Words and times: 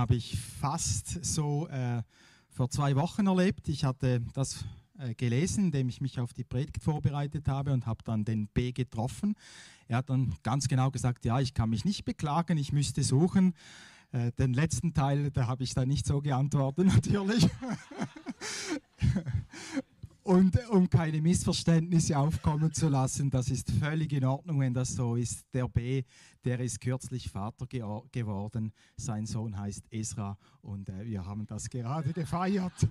habe 0.00 0.14
ich 0.14 0.38
fast 0.38 1.22
so 1.22 1.68
äh, 1.68 2.02
vor 2.48 2.70
zwei 2.70 2.96
Wochen 2.96 3.26
erlebt. 3.26 3.68
Ich 3.68 3.84
hatte 3.84 4.22
das 4.32 4.64
äh, 4.98 5.14
gelesen, 5.14 5.66
indem 5.66 5.90
ich 5.90 6.00
mich 6.00 6.18
auf 6.18 6.32
die 6.32 6.42
Predigt 6.42 6.82
vorbereitet 6.82 7.46
habe 7.48 7.72
und 7.72 7.84
habe 7.84 8.02
dann 8.04 8.24
den 8.24 8.48
B 8.48 8.72
getroffen. 8.72 9.34
Er 9.88 9.98
hat 9.98 10.08
dann 10.08 10.34
ganz 10.42 10.68
genau 10.68 10.90
gesagt, 10.90 11.26
ja, 11.26 11.38
ich 11.38 11.52
kann 11.52 11.68
mich 11.68 11.84
nicht 11.84 12.06
beklagen, 12.06 12.56
ich 12.56 12.72
müsste 12.72 13.02
suchen. 13.02 13.52
Äh, 14.12 14.32
den 14.32 14.54
letzten 14.54 14.94
Teil, 14.94 15.30
da 15.30 15.46
habe 15.46 15.64
ich 15.64 15.74
dann 15.74 15.88
nicht 15.88 16.06
so 16.06 16.22
geantwortet, 16.22 16.86
natürlich. 16.94 17.46
Und 20.30 20.56
um 20.68 20.88
keine 20.88 21.20
Missverständnisse 21.20 22.16
aufkommen 22.16 22.72
zu 22.72 22.88
lassen, 22.88 23.30
das 23.30 23.50
ist 23.50 23.68
völlig 23.68 24.12
in 24.12 24.24
Ordnung, 24.24 24.60
wenn 24.60 24.72
das 24.72 24.94
so 24.94 25.16
ist. 25.16 25.44
Der 25.52 25.66
B, 25.66 26.04
der 26.44 26.60
ist 26.60 26.80
kürzlich 26.80 27.28
Vater 27.28 27.66
ge 27.66 27.82
geworden. 28.12 28.72
Sein 28.96 29.26
Sohn 29.26 29.58
heißt 29.58 29.86
Esra 29.90 30.38
und 30.62 30.88
äh, 30.88 31.04
wir 31.04 31.26
haben 31.26 31.48
das 31.48 31.68
gerade 31.68 32.12
gefeiert. 32.12 32.88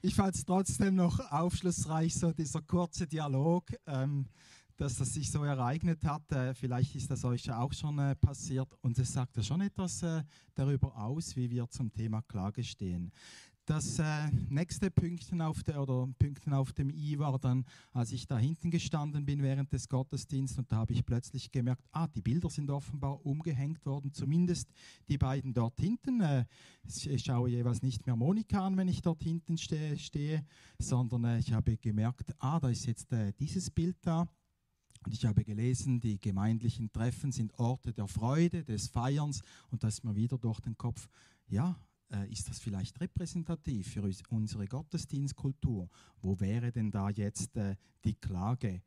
Ich 0.00 0.16
fand 0.16 0.34
es 0.34 0.44
trotzdem 0.44 0.96
noch 0.96 1.20
aufschlussreich, 1.30 2.16
so 2.16 2.32
dieser 2.32 2.62
kurze 2.62 3.06
Dialog. 3.06 3.62
Ähm, 3.86 4.26
dass 4.76 4.96
das 4.96 5.14
sich 5.14 5.30
so 5.30 5.44
ereignet 5.44 6.04
hat. 6.04 6.30
Äh, 6.32 6.54
vielleicht 6.54 6.94
ist 6.94 7.10
das 7.10 7.24
euch 7.24 7.50
auch 7.52 7.72
schon 7.72 7.98
äh, 7.98 8.14
passiert 8.16 8.68
und 8.80 8.98
es 8.98 9.12
sagt 9.12 9.36
ja 9.36 9.42
schon 9.42 9.60
etwas 9.60 10.02
äh, 10.02 10.22
darüber 10.54 10.96
aus, 10.96 11.36
wie 11.36 11.50
wir 11.50 11.68
zum 11.68 11.92
Thema 11.92 12.22
Klage 12.22 12.64
stehen. 12.64 13.12
Das 13.64 14.02
nächste 14.48 14.90
Pünktchen 14.90 15.40
auf, 15.40 15.62
der, 15.62 15.80
oder 15.80 16.08
Pünktchen 16.18 16.52
auf 16.52 16.72
dem 16.72 16.90
I 16.90 17.20
war 17.20 17.38
dann, 17.38 17.64
als 17.92 18.10
ich 18.10 18.26
da 18.26 18.36
hinten 18.36 18.72
gestanden 18.72 19.24
bin 19.24 19.40
während 19.40 19.72
des 19.72 19.88
Gottesdienstes 19.88 20.58
und 20.58 20.72
da 20.72 20.78
habe 20.78 20.92
ich 20.92 21.06
plötzlich 21.06 21.52
gemerkt, 21.52 21.86
ah, 21.92 22.08
die 22.08 22.22
Bilder 22.22 22.50
sind 22.50 22.72
offenbar 22.72 23.24
umgehängt 23.24 23.86
worden, 23.86 24.12
zumindest 24.12 24.68
die 25.08 25.16
beiden 25.16 25.54
dort 25.54 25.78
hinten. 25.78 26.44
Ich 26.84 27.22
schaue 27.22 27.50
jeweils 27.50 27.82
nicht 27.82 28.04
mehr 28.04 28.16
Monika 28.16 28.66
an, 28.66 28.76
wenn 28.76 28.88
ich 28.88 29.00
dort 29.00 29.22
hinten 29.22 29.56
stehe, 29.56 30.44
sondern 30.80 31.38
ich 31.38 31.52
habe 31.52 31.76
gemerkt, 31.76 32.34
ah, 32.40 32.58
da 32.58 32.68
ist 32.68 32.86
jetzt 32.86 33.10
dieses 33.38 33.70
Bild 33.70 33.96
da 34.02 34.26
und 35.04 35.14
ich 35.14 35.24
habe 35.24 35.44
gelesen, 35.44 36.00
die 36.00 36.20
gemeindlichen 36.20 36.92
Treffen 36.92 37.32
sind 37.32 37.58
Orte 37.58 37.92
der 37.92 38.06
Freude, 38.06 38.64
des 38.64 38.88
Feierns. 38.88 39.42
Und 39.70 39.82
da 39.82 39.88
ist 39.88 40.04
mir 40.04 40.14
wieder 40.14 40.38
durch 40.38 40.60
den 40.60 40.76
Kopf, 40.76 41.08
ja, 41.48 41.76
äh, 42.12 42.30
ist 42.30 42.48
das 42.48 42.58
vielleicht 42.58 43.00
repräsentativ 43.00 43.88
für 43.88 44.02
unsere 44.28 44.66
Gottesdienstkultur? 44.66 45.88
Wo 46.20 46.38
wäre 46.40 46.70
denn 46.70 46.90
da 46.90 47.10
jetzt 47.10 47.56
äh, 47.56 47.76
die 48.04 48.14
Klage? 48.14 48.82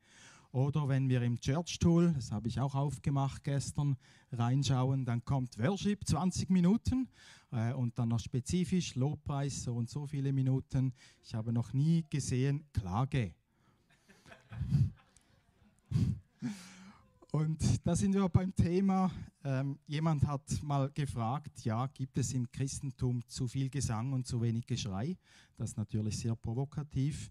Oder 0.52 0.88
wenn 0.88 1.10
wir 1.10 1.22
im 1.22 1.38
Church 1.38 1.80
Tool, 1.80 2.14
das 2.14 2.32
habe 2.32 2.48
ich 2.48 2.62
auch 2.62 2.76
aufgemacht 2.76 3.44
gestern, 3.44 3.98
reinschauen, 4.32 5.04
dann 5.04 5.26
kommt 5.26 5.58
Worship 5.60 6.08
20 6.08 6.50
Minuten 6.50 7.10
äh, 7.52 7.74
und 7.74 8.00
dann 8.00 8.08
noch 8.08 8.20
spezifisch 8.20 8.96
Lobpreis 8.96 9.64
so 9.64 9.76
und 9.76 9.90
so 9.90 10.08
viele 10.08 10.32
Minuten. 10.32 10.94
Ich 11.22 11.36
habe 11.36 11.52
noch 11.52 11.74
nie 11.74 12.06
gesehen 12.10 12.64
Klage. 12.72 13.34
Und 17.32 17.86
da 17.86 17.96
sind 17.96 18.14
wir 18.14 18.30
beim 18.30 18.56
Thema, 18.56 19.12
ähm, 19.44 19.78
jemand 19.88 20.26
hat 20.26 20.42
mal 20.64 20.90
gefragt, 20.92 21.66
ja, 21.66 21.88
gibt 21.88 22.18
es 22.18 22.34
im 22.34 22.50
Christentum 22.50 23.28
zu 23.28 23.48
viel 23.48 23.70
Gesang 23.70 24.14
und 24.14 24.26
zu 24.26 24.42
wenig 24.42 24.66
Geschrei? 24.66 25.18
Das 25.58 25.72
ist 25.72 25.78
natürlich 25.78 26.18
sehr 26.18 26.36
provokativ. 26.36 27.30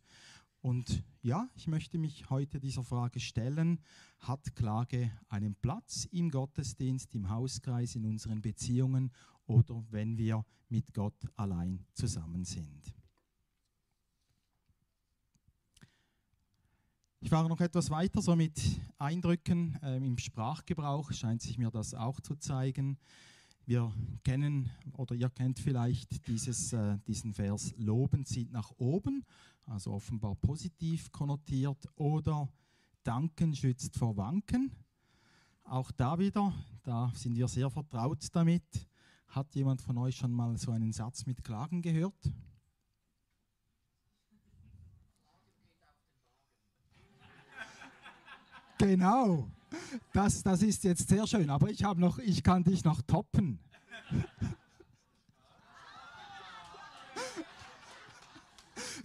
Und 0.61 1.03
ja, 1.23 1.49
ich 1.55 1.69
möchte 1.69 1.99
mich 1.99 2.29
heute 2.31 2.61
dieser 2.61 2.83
Frage 2.83 3.21
stellen, 3.21 3.81
hat 4.19 4.55
Klage 4.55 5.11
einen 5.29 5.55
Platz 5.55 6.07
im 6.11 6.31
Gottesdienst, 6.31 7.15
im 7.15 7.29
Hauskreis, 7.29 7.97
in 7.97 8.05
unseren 8.05 8.43
Beziehungen 8.43 9.11
oder 9.47 9.85
wenn 9.91 10.17
wir 10.19 10.45
mit 10.69 10.93
Gott 10.95 11.29
allein 11.37 11.85
zusammen 11.93 12.45
sind? 12.45 12.95
Ich 17.25 17.31
fahre 17.31 17.49
noch 17.49 17.63
etwas 17.63 17.89
weiter, 17.89 18.21
so 18.21 18.37
mit 18.37 18.61
Eindrücken 18.99 19.79
äh, 19.83 19.97
im 19.97 20.19
Sprachgebrauch 20.19 21.11
scheint 21.11 21.41
sich 21.41 21.57
mir 21.57 21.71
das 21.71 21.95
auch 21.95 22.21
zu 22.21 22.37
zeigen. 22.37 22.99
Wir 23.65 23.91
kennen 24.25 24.71
oder 24.93 25.15
ihr 25.15 25.31
kennt 25.31 25.59
vielleicht 25.59 26.29
dieses, 26.29 26.75
äh, 26.75 26.99
diesen 27.07 27.33
Vers, 27.33 27.73
Loben 27.79 28.27
zieht 28.27 28.53
nach 28.53 28.71
oben, 28.77 29.25
also 29.65 29.95
offenbar 29.95 30.35
positiv 30.35 31.11
konnotiert, 31.13 31.89
oder 31.97 32.47
Danken 33.05 33.57
schützt 33.57 33.97
vor 33.97 34.19
Wanken. 34.19 34.71
Auch 35.65 35.91
da 35.93 36.19
wieder, 36.19 36.53
da 36.83 37.11
sind 37.15 37.37
wir 37.37 37.49
sehr 37.49 37.71
vertraut 37.71 38.23
damit. 38.33 38.87
Hat 39.29 39.55
jemand 39.55 39.81
von 39.81 39.97
euch 39.97 40.17
schon 40.17 40.31
mal 40.31 40.59
so 40.59 40.73
einen 40.73 40.93
Satz 40.93 41.25
mit 41.25 41.43
Klagen 41.43 41.81
gehört? 41.81 42.31
Genau. 48.79 49.49
Das, 50.13 50.43
das 50.43 50.63
ist 50.63 50.85
jetzt 50.85 51.09
sehr 51.09 51.27
schön. 51.27 51.51
Aber 51.51 51.71
ich, 51.71 51.81
noch, 51.81 52.19
ich 52.19 52.43
kann 52.43 52.65
dich 52.65 52.85
noch 52.85 53.03
toppen. 53.03 53.59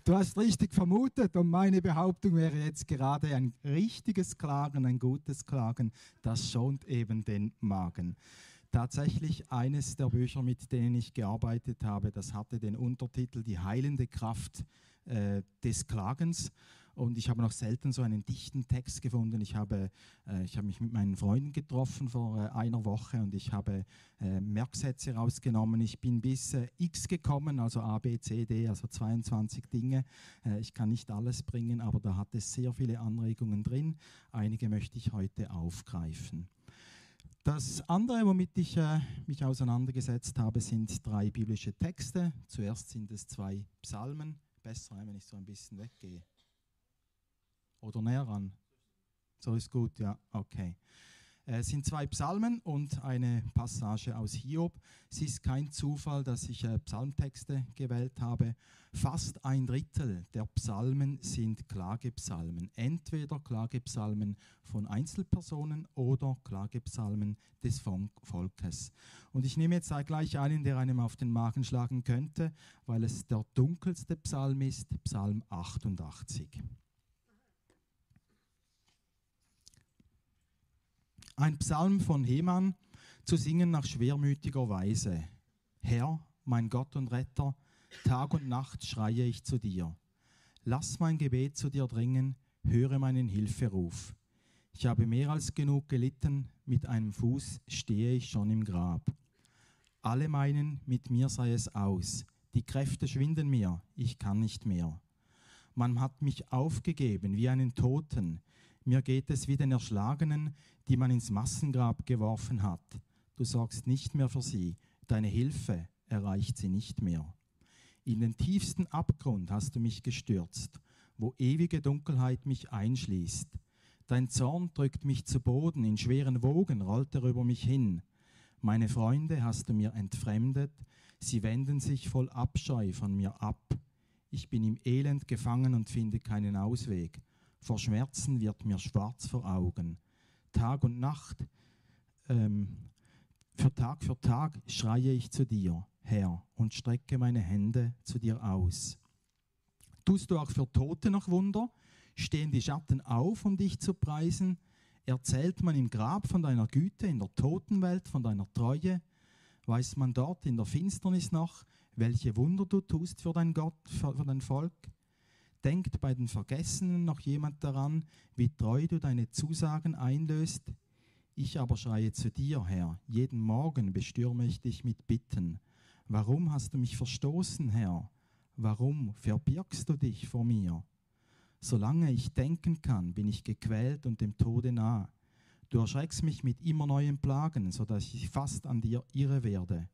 Du 0.04 0.16
hast 0.16 0.38
richtig 0.38 0.74
vermutet 0.74 1.36
und 1.36 1.50
meine 1.50 1.82
Behauptung 1.82 2.36
wäre 2.36 2.58
jetzt 2.58 2.88
gerade 2.88 3.36
ein 3.36 3.54
richtiges 3.64 4.38
Klagen, 4.38 4.86
ein 4.86 4.98
gutes 4.98 5.46
Klagen, 5.46 5.92
das 6.24 6.50
schont 6.50 6.84
eben 6.86 7.24
den 7.24 7.54
Magen. 7.60 8.16
Tatsächlich 8.72 9.52
eines 9.52 9.96
der 9.96 10.10
Bücher, 10.10 10.42
mit 10.42 10.72
denen 10.72 10.96
ich 10.96 11.14
gearbeitet 11.14 11.84
habe, 11.84 12.12
das 12.12 12.34
hatte 12.34 12.60
den 12.60 12.76
Untertitel 12.76 13.44
Die 13.44 13.60
heilende 13.60 14.08
Kraft 14.08 14.64
äh, 15.06 15.44
des 15.64 15.86
Klagens. 15.86 16.52
Und 17.00 17.18
ich 17.18 17.30
habe 17.30 17.42
noch 17.42 17.54
selten 17.54 17.94
so 17.94 18.02
einen 18.02 18.26
dichten 18.26 18.68
Text 18.68 19.02
gefunden. 19.02 19.40
Ich 19.40 19.56
habe, 19.56 19.90
äh, 20.28 20.44
ich 20.44 20.58
habe 20.58 20.68
mich 20.68 20.82
mit 20.82 20.92
meinen 20.92 21.16
Freunden 21.16 21.54
getroffen 21.54 22.10
vor 22.10 22.38
äh, 22.38 22.50
einer 22.50 22.84
Woche 22.84 23.22
und 23.22 23.34
ich 23.34 23.54
habe 23.54 23.86
äh, 24.20 24.42
Merksätze 24.42 25.14
rausgenommen. 25.14 25.80
Ich 25.80 26.02
bin 26.02 26.20
bis 26.20 26.56
äh, 26.56 26.68
X 26.78 27.08
gekommen, 27.08 27.62
also 27.62 27.80
A, 27.80 28.00
B, 28.00 28.20
C, 28.20 28.46
D, 28.46 28.68
also 28.68 28.86
22 28.86 29.64
Dinge. 29.68 30.04
Äh, 30.44 30.60
ich 30.60 30.74
kann 30.74 30.90
nicht 30.90 31.10
alles 31.10 31.42
bringen, 31.42 31.80
aber 31.80 32.02
da 32.02 32.18
hat 32.18 32.36
es 32.36 32.52
sehr 32.52 32.74
viele 32.74 33.00
Anregungen 33.00 33.64
drin. 33.64 33.96
Einige 34.34 34.68
möchte 34.68 34.98
ich 34.98 35.14
heute 35.14 35.50
aufgreifen. 35.52 36.50
Das 37.44 37.82
andere, 37.88 38.26
womit 38.26 38.58
ich 38.58 38.76
äh, 38.76 39.00
mich 39.26 39.46
auseinandergesetzt 39.46 40.38
habe, 40.38 40.60
sind 40.60 41.08
drei 41.08 41.32
biblische 41.32 41.72
Texte. 41.72 42.34
Zuerst 42.48 42.90
sind 42.90 43.10
es 43.10 43.26
zwei 43.26 43.66
Psalmen. 43.82 44.38
Besser, 44.62 45.02
wenn 45.06 45.16
ich 45.16 45.26
so 45.26 45.38
ein 45.38 45.46
bisschen 45.46 45.78
weggehe. 45.78 46.22
Oder 47.82 48.02
näher 48.02 48.24
ran? 48.24 48.52
So 49.40 49.56
ist 49.56 49.70
gut, 49.70 49.98
ja, 50.00 50.20
okay. 50.32 50.76
Es 51.52 51.70
sind 51.70 51.84
zwei 51.84 52.06
Psalmen 52.06 52.60
und 52.60 53.04
eine 53.04 53.42
Passage 53.56 54.16
aus 54.16 54.34
Hiob. 54.34 54.80
Es 55.10 55.20
ist 55.20 55.42
kein 55.42 55.72
Zufall, 55.72 56.24
dass 56.24 56.48
ich 56.48 56.64
äh, 56.64 56.78
Psalmtexte 56.78 57.66
gewählt 57.74 58.22
habe. 58.22 58.56
Fast 58.94 59.44
ein 59.44 59.66
Drittel 59.66 60.28
der 60.36 60.46
Psalmen 60.46 61.18
sind 61.24 61.68
Klagepsalmen. 61.68 62.70
Entweder 62.76 63.40
Klagepsalmen 63.40 64.38
von 64.62 64.86
Einzelpersonen 64.86 65.88
oder 65.96 66.38
Klagepsalmen 66.44 67.36
des 67.64 67.80
Volkes. 67.80 68.92
Und 69.32 69.44
ich 69.44 69.58
nehme 69.58 69.74
jetzt 69.74 69.92
gleich 70.06 70.38
einen, 70.38 70.64
der 70.64 70.78
einem 70.78 71.00
auf 71.00 71.16
den 71.16 71.32
Magen 71.32 71.64
schlagen 71.64 72.04
könnte, 72.04 72.54
weil 72.86 73.04
es 73.04 73.26
der 73.26 73.44
dunkelste 73.56 74.18
Psalm 74.18 74.62
ist, 74.62 74.88
Psalm 75.04 75.44
88. 75.50 76.62
Ein 81.40 81.58
Psalm 81.58 82.02
von 82.02 82.26
Heman 82.26 82.76
zu 83.24 83.38
singen 83.38 83.72
nach 83.72 83.86
schwermütiger 83.86 84.68
Weise. 84.68 85.24
Herr, 85.80 86.20
mein 86.44 86.68
Gott 86.68 86.98
und 86.98 87.14
Retter, 87.14 87.56
Tag 88.04 88.34
und 88.34 88.50
Nacht 88.50 88.86
schreie 88.86 89.24
ich 89.24 89.46
zu 89.46 89.58
dir. 89.58 89.96
Lass 90.66 91.00
mein 91.00 91.18
Gebet 91.18 91.56
zu 91.56 91.70
dir 91.70 91.88
dringen, 91.88 92.36
höre 92.66 93.00
meinen 93.00 93.30
Hilferuf. 93.30 94.14
Ich 94.74 94.86
habe 94.86 95.08
mehr 95.08 95.30
als 95.30 95.54
genug 95.54 95.88
gelitten, 95.88 96.50
mit 96.66 96.88
einem 96.88 97.14
Fuß 97.14 97.62
stehe 97.70 98.16
ich 98.16 98.30
schon 98.30 98.50
im 98.50 98.66
Grab. 98.66 99.10
Alle 100.02 100.28
meinen, 100.28 100.82
mit 100.86 101.10
mir 101.10 101.30
sei 101.30 101.54
es 101.54 101.74
aus, 101.74 102.26
die 102.54 102.64
Kräfte 102.64 103.08
schwinden 103.08 103.48
mir, 103.48 103.82
ich 103.96 104.20
kann 104.20 104.42
nicht 104.42 104.66
mehr. 104.66 105.00
Man 105.74 106.02
hat 106.02 106.22
mich 106.22 106.52
aufgegeben 106.52 107.38
wie 107.38 107.48
einen 107.48 107.76
Toten, 107.76 108.42
mir 108.86 109.02
geht 109.02 109.30
es 109.30 109.48
wie 109.48 109.58
den 109.58 109.72
Erschlagenen, 109.72 110.56
die 110.88 110.98
man 110.98 111.12
ins 111.12 111.30
Massengrab 111.30 112.06
geworfen 112.06 112.64
hat. 112.64 113.02
Du 113.36 113.44
sorgst 113.44 113.88
nicht 113.88 114.16
mehr 114.16 114.30
für 114.30 114.42
sie, 114.42 114.78
deine 115.08 115.28
Hilfe 115.28 115.88
erreicht 116.08 116.58
sie 116.58 116.70
nicht 116.70 117.02
mehr. 117.02 117.34
In 118.04 118.22
den 118.22 118.36
tiefsten 118.38 118.88
Abgrund 118.88 119.52
hast 119.52 119.76
du 119.76 119.80
mich 119.80 120.02
gestürzt, 120.02 120.80
wo 121.18 121.36
ewige 121.38 121.82
Dunkelheit 121.82 122.46
mich 122.46 122.72
einschließt. 122.72 123.48
Dein 124.08 124.30
Zorn 124.30 124.72
drückt 124.74 125.06
mich 125.06 125.26
zu 125.26 125.40
Boden, 125.40 125.84
in 125.84 125.98
schweren 125.98 126.42
Wogen 126.42 126.82
rollt 126.82 127.14
er 127.14 127.24
über 127.24 127.44
mich 127.44 127.64
hin. 127.64 128.02
Meine 128.62 128.90
Freunde 128.90 129.44
hast 129.44 129.70
du 129.70 129.74
mir 129.74 129.94
entfremdet, 129.94 130.74
sie 131.20 131.44
wenden 131.44 131.80
sich 131.80 132.10
voll 132.10 132.30
Abscheu 132.30 132.92
von 132.94 133.16
mir 133.16 133.40
ab. 133.42 133.62
Ich 134.32 134.50
bin 134.50 134.64
im 134.64 134.80
Elend 134.84 135.28
gefangen 135.28 135.76
und 135.76 135.90
finde 135.90 136.20
keinen 136.20 136.56
Ausweg. 136.56 137.22
Vor 137.60 137.78
Schmerzen 137.78 138.40
wird 138.40 138.66
mir 138.66 138.80
schwarz 138.80 139.28
vor 139.28 139.46
Augen. 139.46 139.98
Tag 140.52 140.84
und 140.84 141.00
Nacht, 141.00 141.46
ähm, 142.30 142.90
für 143.56 143.74
Tag 143.74 144.02
für 144.04 144.20
Tag 144.20 144.60
schreie 144.68 145.12
ich 145.12 145.32
zu 145.32 145.46
dir, 145.46 145.86
Herr, 146.02 146.46
und 146.56 146.74
strecke 146.74 147.18
meine 147.18 147.42
Hände 147.42 147.94
zu 148.04 148.18
dir 148.18 148.42
aus. 148.44 148.98
Tust 150.06 150.32
du 150.32 150.40
auch 150.40 150.50
für 150.50 150.72
Tote 150.72 151.12
noch 151.12 151.28
Wunder? 151.28 151.70
Stehen 152.16 152.52
die 152.52 152.62
Schatten 152.62 153.02
auf, 153.02 153.46
um 153.46 153.58
dich 153.58 153.80
zu 153.80 153.94
preisen? 153.94 154.58
Erzählt 155.06 155.62
man 155.62 155.76
im 155.76 155.90
Grab 155.90 156.28
von 156.28 156.42
deiner 156.42 156.68
Güte, 156.68 157.08
in 157.08 157.20
der 157.20 157.34
Totenwelt 157.36 158.08
von 158.08 158.24
deiner 158.24 158.52
Treue? 158.54 159.02
Weiß 159.66 159.98
man 159.98 160.14
dort 160.14 160.46
in 160.46 160.56
der 160.56 160.66
Finsternis 160.66 161.32
noch, 161.32 161.64
welche 161.96 162.36
Wunder 162.36 162.66
du 162.66 162.82
tust 162.82 163.22
für 163.22 163.34
dein 163.34 163.54
Gott, 163.54 163.78
für 163.88 164.14
dein 164.26 164.42
Volk? 164.42 164.74
Denkt 165.64 166.00
bei 166.00 166.16
den 166.16 166.28
Vergessenen 166.28 167.04
noch 167.04 167.20
jemand 167.20 167.62
daran, 167.64 168.06
wie 168.36 168.50
treu 168.50 168.88
du 168.88 168.98
deine 168.98 169.30
Zusagen 169.30 169.94
einlöst? 169.94 170.64
Ich 171.36 171.60
aber 171.60 171.76
schreie 171.76 172.12
zu 172.14 172.32
dir, 172.32 172.66
Herr, 172.66 173.00
jeden 173.08 173.40
Morgen 173.40 173.92
bestürme 173.92 174.46
ich 174.46 174.62
dich 174.62 174.84
mit 174.84 175.06
Bitten. 175.08 175.60
Warum 176.08 176.52
hast 176.52 176.74
du 176.74 176.78
mich 176.78 176.96
verstoßen, 176.96 177.70
Herr? 177.70 178.10
Warum 178.56 179.14
verbirgst 179.14 179.88
du 179.90 179.98
dich 179.98 180.28
vor 180.28 180.46
mir? 180.46 180.84
Solange 181.60 182.12
ich 182.12 182.34
denken 182.34 182.82
kann, 182.82 183.14
bin 183.14 183.28
ich 183.28 183.44
gequält 183.44 184.06
und 184.06 184.22
dem 184.22 184.38
Tode 184.38 184.72
nah. 184.72 185.10
Du 185.70 185.80
erschreckst 185.80 186.24
mich 186.24 186.44
mit 186.44 186.62
immer 186.62 186.88
neuen 186.88 187.18
Plagen, 187.18 187.72
so 187.72 187.86
dass 187.86 188.14
ich 188.14 188.30
fast 188.30 188.66
an 188.66 188.82
dir 188.82 189.04
irre 189.14 189.44
werde. 189.44 189.90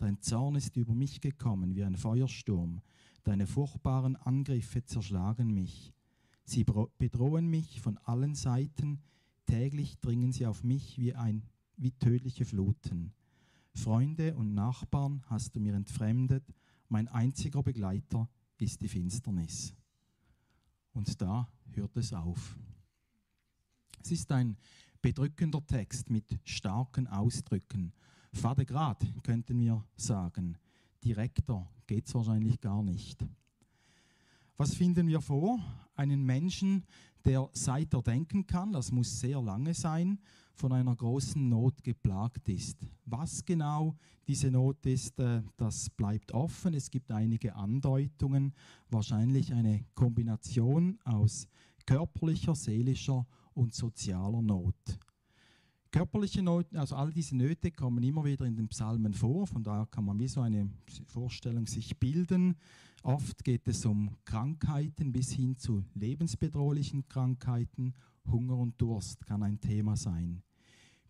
Dein 0.00 0.18
Zorn 0.22 0.54
ist 0.54 0.78
über 0.78 0.94
mich 0.94 1.20
gekommen 1.20 1.74
wie 1.74 1.84
ein 1.84 1.94
Feuersturm. 1.94 2.80
Deine 3.22 3.46
furchtbaren 3.46 4.16
Angriffe 4.16 4.82
zerschlagen 4.82 5.52
mich. 5.52 5.92
Sie 6.42 6.64
bedrohen 6.96 7.48
mich 7.48 7.82
von 7.82 7.98
allen 7.98 8.34
Seiten. 8.34 9.02
Täglich 9.44 9.98
dringen 9.98 10.32
sie 10.32 10.46
auf 10.46 10.64
mich 10.64 10.98
wie, 10.98 11.14
ein, 11.14 11.42
wie 11.76 11.90
tödliche 11.90 12.46
Fluten. 12.46 13.12
Freunde 13.74 14.34
und 14.36 14.54
Nachbarn 14.54 15.22
hast 15.26 15.54
du 15.54 15.60
mir 15.60 15.74
entfremdet. 15.74 16.44
Mein 16.88 17.06
einziger 17.08 17.62
Begleiter 17.62 18.26
ist 18.56 18.80
die 18.80 18.88
Finsternis. 18.88 19.74
Und 20.94 21.20
da 21.20 21.46
hört 21.72 21.94
es 21.98 22.14
auf. 22.14 22.56
Es 24.02 24.12
ist 24.12 24.32
ein 24.32 24.56
bedrückender 25.02 25.66
Text 25.66 26.08
mit 26.08 26.38
starken 26.44 27.06
Ausdrücken. 27.06 27.92
Fade 28.32 28.64
grad, 28.64 29.04
könnten 29.22 29.60
wir 29.60 29.84
sagen. 29.96 30.56
Direkter 31.04 31.68
geht 31.86 32.06
es 32.06 32.14
wahrscheinlich 32.14 32.60
gar 32.60 32.82
nicht. 32.82 33.24
Was 34.56 34.74
finden 34.74 35.08
wir 35.08 35.20
vor? 35.20 35.58
Einen 35.96 36.24
Menschen, 36.24 36.84
der 37.24 37.48
seit 37.52 37.92
er 37.94 38.02
denken 38.02 38.46
kann, 38.46 38.72
das 38.72 38.92
muss 38.92 39.20
sehr 39.20 39.40
lange 39.40 39.74
sein, 39.74 40.18
von 40.54 40.72
einer 40.72 40.94
großen 40.94 41.48
Not 41.48 41.82
geplagt 41.82 42.48
ist. 42.48 42.76
Was 43.06 43.44
genau 43.44 43.96
diese 44.28 44.50
Not 44.50 44.84
ist, 44.84 45.18
äh, 45.18 45.42
das 45.56 45.88
bleibt 45.90 46.32
offen. 46.32 46.74
Es 46.74 46.90
gibt 46.90 47.10
einige 47.10 47.54
Andeutungen, 47.54 48.52
wahrscheinlich 48.90 49.52
eine 49.52 49.84
Kombination 49.94 50.98
aus 51.04 51.48
körperlicher, 51.86 52.54
seelischer 52.54 53.26
und 53.54 53.74
sozialer 53.74 54.42
Not. 54.42 54.76
Körperliche 55.92 56.40
Not, 56.40 56.74
also 56.76 56.94
all 56.94 57.10
diese 57.12 57.36
Nöte 57.36 57.72
kommen 57.72 58.04
immer 58.04 58.24
wieder 58.24 58.44
in 58.44 58.54
den 58.54 58.68
Psalmen 58.68 59.12
vor, 59.12 59.46
von 59.48 59.64
daher 59.64 59.86
kann 59.86 60.04
man 60.04 60.18
wie 60.20 60.28
so 60.28 60.40
eine 60.40 60.70
Vorstellung 61.06 61.66
sich 61.66 61.98
bilden. 61.98 62.54
Oft 63.02 63.42
geht 63.42 63.66
es 63.66 63.84
um 63.84 64.16
Krankheiten 64.24 65.10
bis 65.10 65.32
hin 65.32 65.56
zu 65.56 65.84
lebensbedrohlichen 65.94 67.08
Krankheiten. 67.08 67.94
Hunger 68.30 68.56
und 68.56 68.80
Durst 68.80 69.26
kann 69.26 69.42
ein 69.42 69.60
Thema 69.60 69.96
sein. 69.96 70.42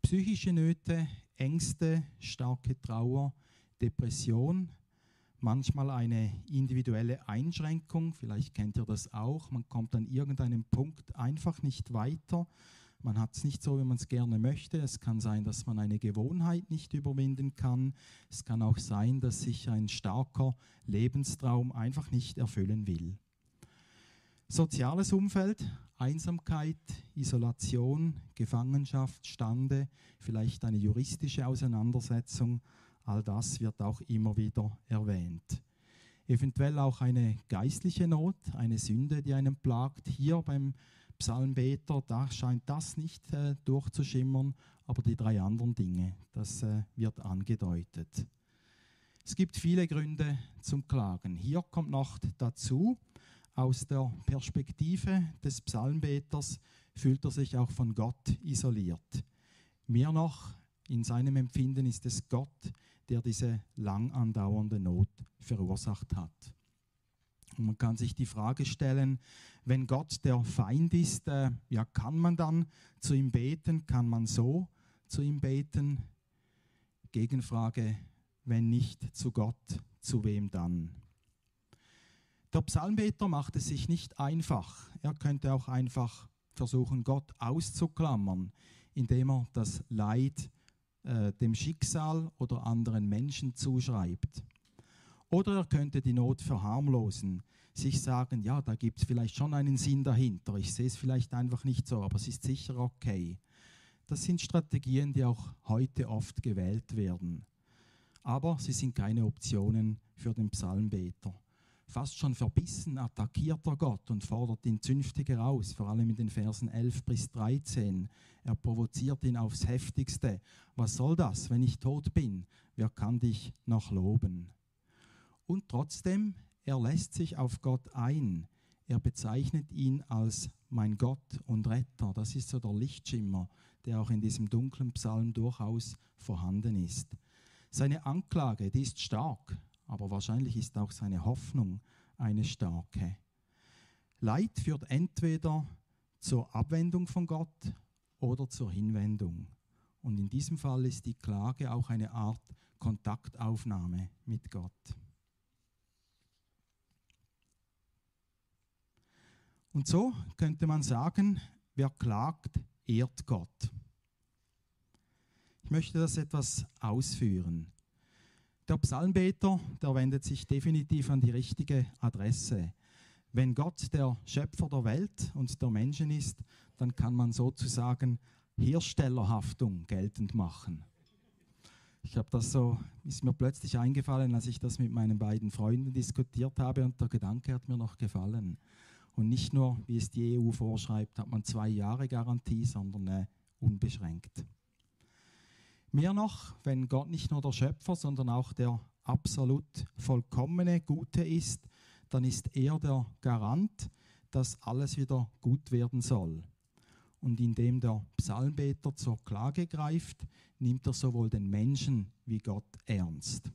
Psychische 0.00 0.52
Nöte, 0.52 1.06
Ängste, 1.36 2.02
starke 2.18 2.80
Trauer, 2.80 3.34
Depression, 3.82 4.70
manchmal 5.40 5.90
eine 5.90 6.32
individuelle 6.50 7.28
Einschränkung, 7.28 8.14
vielleicht 8.14 8.54
kennt 8.54 8.78
ihr 8.78 8.86
das 8.86 9.12
auch, 9.12 9.50
man 9.50 9.66
kommt 9.68 9.94
an 9.94 10.06
irgendeinem 10.06 10.64
Punkt 10.64 11.14
einfach 11.16 11.62
nicht 11.62 11.92
weiter 11.92 12.46
man 13.02 13.18
hat 13.18 13.34
es 13.34 13.44
nicht 13.44 13.62
so, 13.62 13.78
wie 13.78 13.84
man 13.84 13.96
es 13.96 14.08
gerne 14.08 14.38
möchte. 14.38 14.78
Es 14.78 15.00
kann 15.00 15.20
sein, 15.20 15.44
dass 15.44 15.66
man 15.66 15.78
eine 15.78 15.98
Gewohnheit 15.98 16.70
nicht 16.70 16.92
überwinden 16.92 17.54
kann. 17.54 17.94
Es 18.28 18.44
kann 18.44 18.62
auch 18.62 18.78
sein, 18.78 19.20
dass 19.20 19.40
sich 19.40 19.70
ein 19.70 19.88
starker 19.88 20.54
Lebenstraum 20.86 21.72
einfach 21.72 22.10
nicht 22.10 22.38
erfüllen 22.38 22.86
will. 22.86 23.16
Soziales 24.48 25.12
Umfeld, 25.12 25.64
Einsamkeit, 25.96 26.78
Isolation, 27.14 28.14
Gefangenschaft, 28.34 29.26
Stande, 29.26 29.88
vielleicht 30.18 30.64
eine 30.64 30.78
juristische 30.78 31.46
Auseinandersetzung, 31.46 32.60
all 33.04 33.22
das 33.22 33.60
wird 33.60 33.80
auch 33.80 34.00
immer 34.02 34.36
wieder 34.36 34.76
erwähnt. 34.86 35.62
Eventuell 36.26 36.78
auch 36.78 37.00
eine 37.00 37.36
geistliche 37.48 38.06
Not, 38.06 38.36
eine 38.54 38.78
Sünde, 38.78 39.20
die 39.20 39.34
einen 39.34 39.56
plagt. 39.56 40.06
Hier 40.06 40.40
beim 40.42 40.74
Psalmbeter, 41.20 42.02
da 42.08 42.30
scheint 42.30 42.62
das 42.64 42.96
nicht 42.96 43.30
äh, 43.34 43.54
durchzuschimmern, 43.66 44.54
aber 44.86 45.02
die 45.02 45.16
drei 45.16 45.38
anderen 45.38 45.74
Dinge, 45.74 46.16
das 46.32 46.62
äh, 46.62 46.82
wird 46.96 47.20
angedeutet. 47.20 48.26
Es 49.22 49.36
gibt 49.36 49.58
viele 49.58 49.86
Gründe 49.86 50.38
zum 50.62 50.88
Klagen. 50.88 51.36
Hier 51.36 51.60
kommt 51.60 51.90
noch 51.90 52.18
dazu, 52.38 52.96
aus 53.54 53.86
der 53.86 54.10
Perspektive 54.24 55.22
des 55.44 55.60
Psalmbeters 55.60 56.58
fühlt 56.94 57.22
er 57.26 57.30
sich 57.30 57.54
auch 57.54 57.70
von 57.70 57.94
Gott 57.94 58.30
isoliert. 58.42 59.22
Mehr 59.86 60.12
noch, 60.12 60.54
in 60.88 61.04
seinem 61.04 61.36
Empfinden 61.36 61.84
ist 61.84 62.06
es 62.06 62.26
Gott, 62.30 62.72
der 63.10 63.20
diese 63.20 63.60
lang 63.76 64.10
andauernde 64.12 64.80
Not 64.80 65.10
verursacht 65.38 66.16
hat. 66.16 66.54
Und 67.60 67.66
man 67.66 67.78
kann 67.78 67.98
sich 67.98 68.14
die 68.14 68.24
Frage 68.24 68.64
stellen, 68.64 69.20
wenn 69.66 69.86
Gott 69.86 70.24
der 70.24 70.42
Feind 70.42 70.94
ist, 70.94 71.28
äh, 71.28 71.50
ja, 71.68 71.84
kann 71.84 72.18
man 72.18 72.34
dann 72.34 72.64
zu 73.00 73.12
ihm 73.12 73.30
beten? 73.30 73.86
Kann 73.86 74.08
man 74.08 74.26
so 74.26 74.66
zu 75.08 75.20
ihm 75.20 75.40
beten? 75.40 75.98
Gegenfrage, 77.12 77.98
wenn 78.44 78.70
nicht 78.70 79.14
zu 79.14 79.30
Gott, 79.30 79.78
zu 80.00 80.24
wem 80.24 80.50
dann? 80.50 80.90
Der 82.54 82.62
Psalmbeter 82.62 83.28
macht 83.28 83.56
es 83.56 83.66
sich 83.66 83.90
nicht 83.90 84.18
einfach. 84.18 84.90
Er 85.02 85.12
könnte 85.12 85.52
auch 85.52 85.68
einfach 85.68 86.30
versuchen, 86.54 87.04
Gott 87.04 87.30
auszuklammern, 87.38 88.52
indem 88.94 89.30
er 89.30 89.46
das 89.52 89.84
Leid 89.90 90.50
äh, 91.02 91.34
dem 91.34 91.54
Schicksal 91.54 92.32
oder 92.38 92.66
anderen 92.66 93.06
Menschen 93.06 93.54
zuschreibt. 93.54 94.42
Oder 95.30 95.58
er 95.58 95.64
könnte 95.64 96.00
die 96.00 96.12
Not 96.12 96.42
verharmlosen, 96.42 97.42
sich 97.72 98.02
sagen, 98.02 98.42
ja, 98.42 98.60
da 98.62 98.74
gibt 98.74 98.98
es 98.98 99.04
vielleicht 99.04 99.36
schon 99.36 99.54
einen 99.54 99.76
Sinn 99.76 100.02
dahinter. 100.02 100.56
Ich 100.56 100.74
sehe 100.74 100.86
es 100.86 100.96
vielleicht 100.96 101.32
einfach 101.32 101.62
nicht 101.64 101.86
so, 101.86 102.02
aber 102.02 102.16
es 102.16 102.26
ist 102.26 102.42
sicher 102.42 102.76
okay. 102.76 103.38
Das 104.08 104.24
sind 104.24 104.40
Strategien, 104.40 105.12
die 105.12 105.24
auch 105.24 105.54
heute 105.68 106.08
oft 106.08 106.42
gewählt 106.42 106.96
werden. 106.96 107.44
Aber 108.24 108.58
sie 108.58 108.72
sind 108.72 108.94
keine 108.96 109.24
Optionen 109.24 110.00
für 110.16 110.34
den 110.34 110.50
Psalmbeter. 110.50 111.32
Fast 111.86 112.18
schon 112.18 112.34
verbissen 112.34 112.98
attackiert 112.98 113.66
er 113.66 113.76
Gott 113.76 114.10
und 114.10 114.24
fordert 114.24 114.66
ihn 114.66 114.80
zünftig 114.80 115.28
heraus, 115.28 115.72
vor 115.72 115.88
allem 115.88 116.10
in 116.10 116.16
den 116.16 116.28
Versen 116.28 116.68
11 116.68 117.04
bis 117.04 117.30
13. 117.30 118.08
Er 118.44 118.56
provoziert 118.56 119.24
ihn 119.24 119.36
aufs 119.36 119.66
heftigste. 119.66 120.40
Was 120.74 120.94
soll 120.94 121.14
das, 121.14 121.50
wenn 121.50 121.62
ich 121.62 121.78
tot 121.78 122.12
bin? 122.12 122.46
Wer 122.74 122.90
kann 122.90 123.18
dich 123.20 123.52
noch 123.66 123.90
loben? 123.90 124.48
Und 125.50 125.68
trotzdem, 125.68 126.36
er 126.62 126.78
lässt 126.78 127.12
sich 127.12 127.36
auf 127.36 127.60
Gott 127.60 127.96
ein. 127.96 128.46
Er 128.86 129.00
bezeichnet 129.00 129.72
ihn 129.72 130.00
als 130.02 130.48
mein 130.68 130.96
Gott 130.96 131.40
und 131.44 131.66
Retter. 131.66 132.12
Das 132.14 132.36
ist 132.36 132.50
so 132.50 132.60
der 132.60 132.72
Lichtschimmer, 132.72 133.48
der 133.84 134.00
auch 134.00 134.10
in 134.10 134.20
diesem 134.20 134.48
dunklen 134.48 134.92
Psalm 134.92 135.32
durchaus 135.32 135.96
vorhanden 136.14 136.76
ist. 136.76 137.08
Seine 137.68 138.06
Anklage, 138.06 138.70
die 138.70 138.82
ist 138.82 139.00
stark, 139.00 139.58
aber 139.88 140.08
wahrscheinlich 140.08 140.56
ist 140.56 140.78
auch 140.78 140.92
seine 140.92 141.24
Hoffnung 141.24 141.80
eine 142.16 142.44
starke. 142.44 143.16
Leid 144.20 144.56
führt 144.56 144.88
entweder 144.88 145.66
zur 146.20 146.54
Abwendung 146.54 147.08
von 147.08 147.26
Gott 147.26 147.74
oder 148.20 148.48
zur 148.48 148.70
Hinwendung. 148.70 149.48
Und 150.00 150.20
in 150.20 150.28
diesem 150.28 150.58
Fall 150.58 150.86
ist 150.86 151.06
die 151.06 151.14
Klage 151.14 151.72
auch 151.72 151.90
eine 151.90 152.12
Art 152.12 152.54
Kontaktaufnahme 152.78 154.10
mit 154.26 154.48
Gott. 154.52 154.70
Und 159.80 159.86
so 159.86 160.12
könnte 160.36 160.66
man 160.66 160.82
sagen, 160.82 161.40
wer 161.74 161.88
klagt, 161.88 162.60
ehrt 162.86 163.24
Gott. 163.24 163.72
Ich 165.64 165.70
möchte 165.70 165.98
das 165.98 166.18
etwas 166.18 166.66
ausführen. 166.80 167.66
Der 168.68 168.76
Psalmbeter, 168.76 169.58
der 169.80 169.94
wendet 169.94 170.22
sich 170.22 170.46
definitiv 170.46 171.08
an 171.08 171.22
die 171.22 171.30
richtige 171.30 171.86
Adresse. 171.98 172.74
Wenn 173.32 173.54
Gott 173.54 173.90
der 173.94 174.18
Schöpfer 174.26 174.68
der 174.68 174.84
Welt 174.84 175.32
und 175.32 175.62
der 175.62 175.70
Menschen 175.70 176.10
ist, 176.10 176.44
dann 176.76 176.94
kann 176.94 177.14
man 177.14 177.32
sozusagen 177.32 178.18
Herstellerhaftung 178.58 179.86
geltend 179.86 180.34
machen. 180.34 180.84
Ich 182.02 182.18
habe 182.18 182.28
das 182.30 182.52
so, 182.52 182.78
ist 183.04 183.24
mir 183.24 183.32
plötzlich 183.32 183.78
eingefallen, 183.78 184.34
als 184.34 184.46
ich 184.46 184.60
das 184.60 184.78
mit 184.78 184.92
meinen 184.92 185.18
beiden 185.18 185.50
Freunden 185.50 185.94
diskutiert 185.94 186.58
habe 186.58 186.84
und 186.84 187.00
der 187.00 187.08
Gedanke 187.08 187.54
hat 187.54 187.66
mir 187.66 187.78
noch 187.78 187.96
gefallen. 187.96 188.58
Und 189.20 189.28
nicht 189.28 189.52
nur, 189.52 189.78
wie 189.86 189.98
es 189.98 190.08
die 190.08 190.38
EU 190.38 190.50
vorschreibt, 190.50 191.18
hat 191.18 191.28
man 191.28 191.44
zwei 191.44 191.68
Jahre 191.68 192.08
Garantie, 192.08 192.64
sondern 192.64 193.06
äh, 193.06 193.26
unbeschränkt. 193.58 194.46
Mehr 195.92 196.14
noch, 196.14 196.56
wenn 196.64 196.88
Gott 196.88 197.10
nicht 197.10 197.30
nur 197.30 197.42
der 197.42 197.52
Schöpfer, 197.52 197.96
sondern 197.96 198.30
auch 198.30 198.54
der 198.54 198.80
absolut 199.04 199.84
vollkommene 199.98 200.80
Gute 200.80 201.22
ist, 201.22 201.68
dann 202.08 202.24
ist 202.24 202.48
er 202.56 202.78
der 202.78 203.04
Garant, 203.20 203.90
dass 204.30 204.56
alles 204.62 204.96
wieder 204.96 205.30
gut 205.42 205.70
werden 205.70 206.00
soll. 206.00 206.42
Und 207.20 207.40
indem 207.40 207.78
der 207.78 208.02
Psalmbeter 208.16 208.96
zur 208.96 209.22
Klage 209.26 209.66
greift, 209.66 210.26
nimmt 210.60 210.86
er 210.86 210.94
sowohl 210.94 211.28
den 211.28 211.50
Menschen 211.50 212.10
wie 212.24 212.38
Gott 212.38 212.78
ernst. 212.86 213.52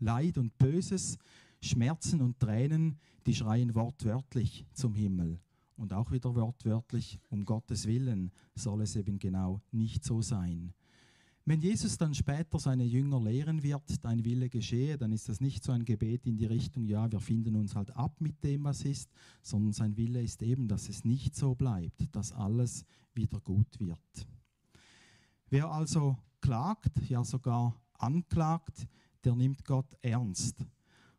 Leid 0.00 0.36
und 0.36 0.58
Böses, 0.58 1.16
Schmerzen 1.64 2.20
und 2.20 2.38
Tränen, 2.38 2.98
die 3.26 3.34
schreien 3.34 3.74
wortwörtlich 3.74 4.66
zum 4.72 4.94
Himmel. 4.94 5.40
Und 5.76 5.92
auch 5.92 6.12
wieder 6.12 6.34
wortwörtlich, 6.34 7.18
um 7.30 7.44
Gottes 7.44 7.86
Willen 7.86 8.30
soll 8.54 8.82
es 8.82 8.94
eben 8.96 9.18
genau 9.18 9.60
nicht 9.72 10.04
so 10.04 10.22
sein. 10.22 10.72
Wenn 11.46 11.60
Jesus 11.60 11.98
dann 11.98 12.14
später 12.14 12.58
seine 12.58 12.84
Jünger 12.84 13.20
lehren 13.20 13.62
wird, 13.62 14.02
dein 14.02 14.24
Wille 14.24 14.48
geschehe, 14.48 14.96
dann 14.96 15.12
ist 15.12 15.28
das 15.28 15.42
nicht 15.42 15.62
so 15.62 15.72
ein 15.72 15.84
Gebet 15.84 16.26
in 16.26 16.38
die 16.38 16.46
Richtung, 16.46 16.86
ja, 16.86 17.10
wir 17.12 17.20
finden 17.20 17.56
uns 17.56 17.74
halt 17.74 17.94
ab 17.94 18.18
mit 18.20 18.42
dem, 18.42 18.64
was 18.64 18.82
ist, 18.84 19.10
sondern 19.42 19.72
sein 19.72 19.96
Wille 19.98 20.22
ist 20.22 20.42
eben, 20.42 20.68
dass 20.68 20.88
es 20.88 21.04
nicht 21.04 21.36
so 21.36 21.54
bleibt, 21.54 22.14
dass 22.16 22.32
alles 22.32 22.86
wieder 23.12 23.40
gut 23.40 23.78
wird. 23.78 24.26
Wer 25.50 25.70
also 25.70 26.16
klagt, 26.40 26.98
ja 27.10 27.22
sogar 27.24 27.78
anklagt, 27.98 28.86
der 29.22 29.34
nimmt 29.34 29.64
Gott 29.66 29.94
ernst. 30.00 30.64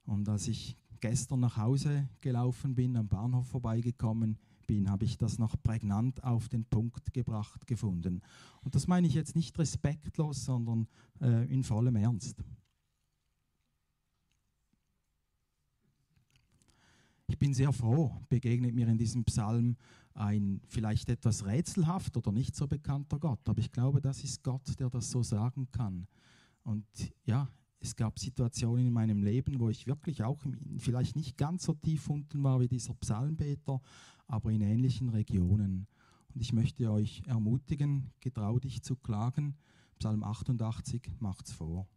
Und 0.05 0.29
als 0.29 0.47
ich 0.47 0.77
gestern 0.99 1.41
nach 1.41 1.57
Hause 1.57 2.07
gelaufen 2.21 2.75
bin, 2.75 2.95
am 2.97 3.07
Bahnhof 3.07 3.47
vorbeigekommen 3.47 4.37
bin, 4.65 4.89
habe 4.89 5.05
ich 5.05 5.17
das 5.17 5.37
noch 5.37 5.55
prägnant 5.61 6.23
auf 6.23 6.49
den 6.49 6.65
Punkt 6.65 7.13
gebracht 7.13 7.67
gefunden. 7.67 8.21
Und 8.63 8.75
das 8.75 8.87
meine 8.87 9.07
ich 9.07 9.13
jetzt 9.13 9.35
nicht 9.35 9.57
respektlos, 9.59 10.45
sondern 10.45 10.87
äh, 11.21 11.45
in 11.51 11.63
vollem 11.63 11.95
Ernst. 11.95 12.43
Ich 17.27 17.39
bin 17.39 17.53
sehr 17.53 17.73
froh, 17.73 18.11
begegnet 18.29 18.75
mir 18.75 18.87
in 18.87 18.97
diesem 18.97 19.23
Psalm 19.25 19.75
ein 20.13 20.61
vielleicht 20.67 21.09
etwas 21.09 21.45
rätselhaft 21.45 22.15
oder 22.15 22.31
nicht 22.31 22.55
so 22.55 22.67
bekannter 22.67 23.19
Gott. 23.19 23.47
Aber 23.49 23.59
ich 23.59 23.71
glaube, 23.71 23.99
das 23.99 24.23
ist 24.23 24.43
Gott, 24.43 24.79
der 24.79 24.89
das 24.89 25.09
so 25.09 25.23
sagen 25.23 25.67
kann. 25.71 26.07
Und 26.63 26.85
ja, 27.25 27.49
es 27.85 27.95
gab 27.95 28.17
Situationen 28.17 28.87
in 28.87 28.93
meinem 28.93 29.21
Leben, 29.21 29.59
wo 29.59 29.69
ich 29.69 29.85
wirklich 29.85 30.23
auch 30.23 30.43
vielleicht 30.79 31.15
nicht 31.15 31.37
ganz 31.37 31.63
so 31.63 31.73
tief 31.75 32.09
unten 32.09 32.43
war 32.43 32.59
wie 32.59 32.67
dieser 32.67 32.95
Psalmbeter, 32.95 33.79
aber 34.25 34.51
in 34.51 34.61
ähnlichen 34.61 35.09
Regionen. 35.09 35.87
Und 36.33 36.41
ich 36.41 36.51
möchte 36.51 36.91
euch 36.91 37.21
ermutigen, 37.27 38.11
getrau 38.21 38.57
dich 38.57 38.81
zu 38.81 38.95
klagen. 38.95 39.55
Psalm 39.99 40.23
88 40.23 41.11
macht's 41.19 41.53
vor. 41.53 41.87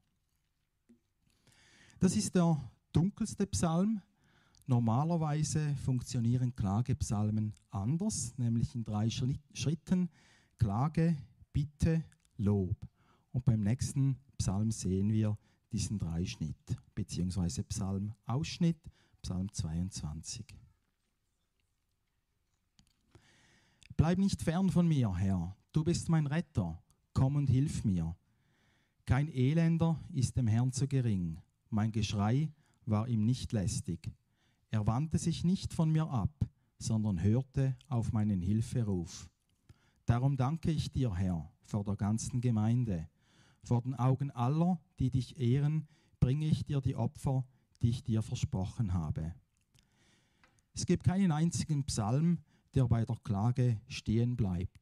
Das 2.00 2.14
ist 2.16 2.34
der 2.34 2.60
dunkelste 2.92 3.46
Psalm. 3.46 4.02
Normalerweise 4.66 5.74
funktionieren 5.76 6.54
Klagepsalmen 6.54 7.54
anders, 7.70 8.36
nämlich 8.36 8.74
in 8.74 8.84
drei 8.84 9.08
Schritten. 9.08 10.10
Klage, 10.58 11.16
Bitte, 11.54 12.04
Lob. 12.36 12.76
Und 13.32 13.46
beim 13.46 13.62
nächsten 13.62 14.18
Psalm 14.36 14.70
sehen 14.70 15.10
wir 15.10 15.38
diesen 15.72 15.98
Dreischnitt, 15.98 16.76
beziehungsweise 16.94 17.62
Psalm-Ausschnitt, 17.64 18.80
Psalm 19.22 19.52
22. 19.52 20.46
Bleib 23.96 24.18
nicht 24.18 24.42
fern 24.42 24.70
von 24.70 24.86
mir, 24.86 25.14
Herr, 25.16 25.56
du 25.72 25.84
bist 25.84 26.08
mein 26.08 26.26
Retter, 26.26 26.82
komm 27.12 27.36
und 27.36 27.48
hilf 27.48 27.84
mir. 27.84 28.16
Kein 29.04 29.28
Elender 29.28 29.98
ist 30.12 30.36
dem 30.36 30.46
Herrn 30.46 30.72
zu 30.72 30.86
gering, 30.86 31.40
mein 31.70 31.92
Geschrei 31.92 32.52
war 32.86 33.08
ihm 33.08 33.24
nicht 33.24 33.52
lästig. 33.52 34.12
Er 34.70 34.86
wandte 34.86 35.18
sich 35.18 35.44
nicht 35.44 35.72
von 35.74 35.90
mir 35.90 36.08
ab, 36.08 36.30
sondern 36.78 37.22
hörte 37.22 37.76
auf 37.88 38.12
meinen 38.12 38.40
Hilferuf. 38.40 39.28
Darum 40.06 40.36
danke 40.36 40.70
ich 40.70 40.92
dir, 40.92 41.14
Herr, 41.14 41.50
vor 41.64 41.84
der 41.84 41.96
ganzen 41.96 42.40
Gemeinde. 42.40 43.08
Vor 43.68 43.82
den 43.82 43.94
Augen 43.94 44.30
aller, 44.30 44.80
die 44.98 45.10
dich 45.10 45.38
ehren, 45.38 45.86
bringe 46.20 46.46
ich 46.46 46.64
dir 46.64 46.80
die 46.80 46.96
Opfer, 46.96 47.44
die 47.82 47.90
ich 47.90 48.02
dir 48.02 48.22
versprochen 48.22 48.94
habe. 48.94 49.34
Es 50.72 50.86
gibt 50.86 51.04
keinen 51.04 51.32
einzigen 51.32 51.84
Psalm, 51.84 52.38
der 52.74 52.88
bei 52.88 53.04
der 53.04 53.18
Klage 53.24 53.78
stehen 53.86 54.38
bleibt. 54.38 54.80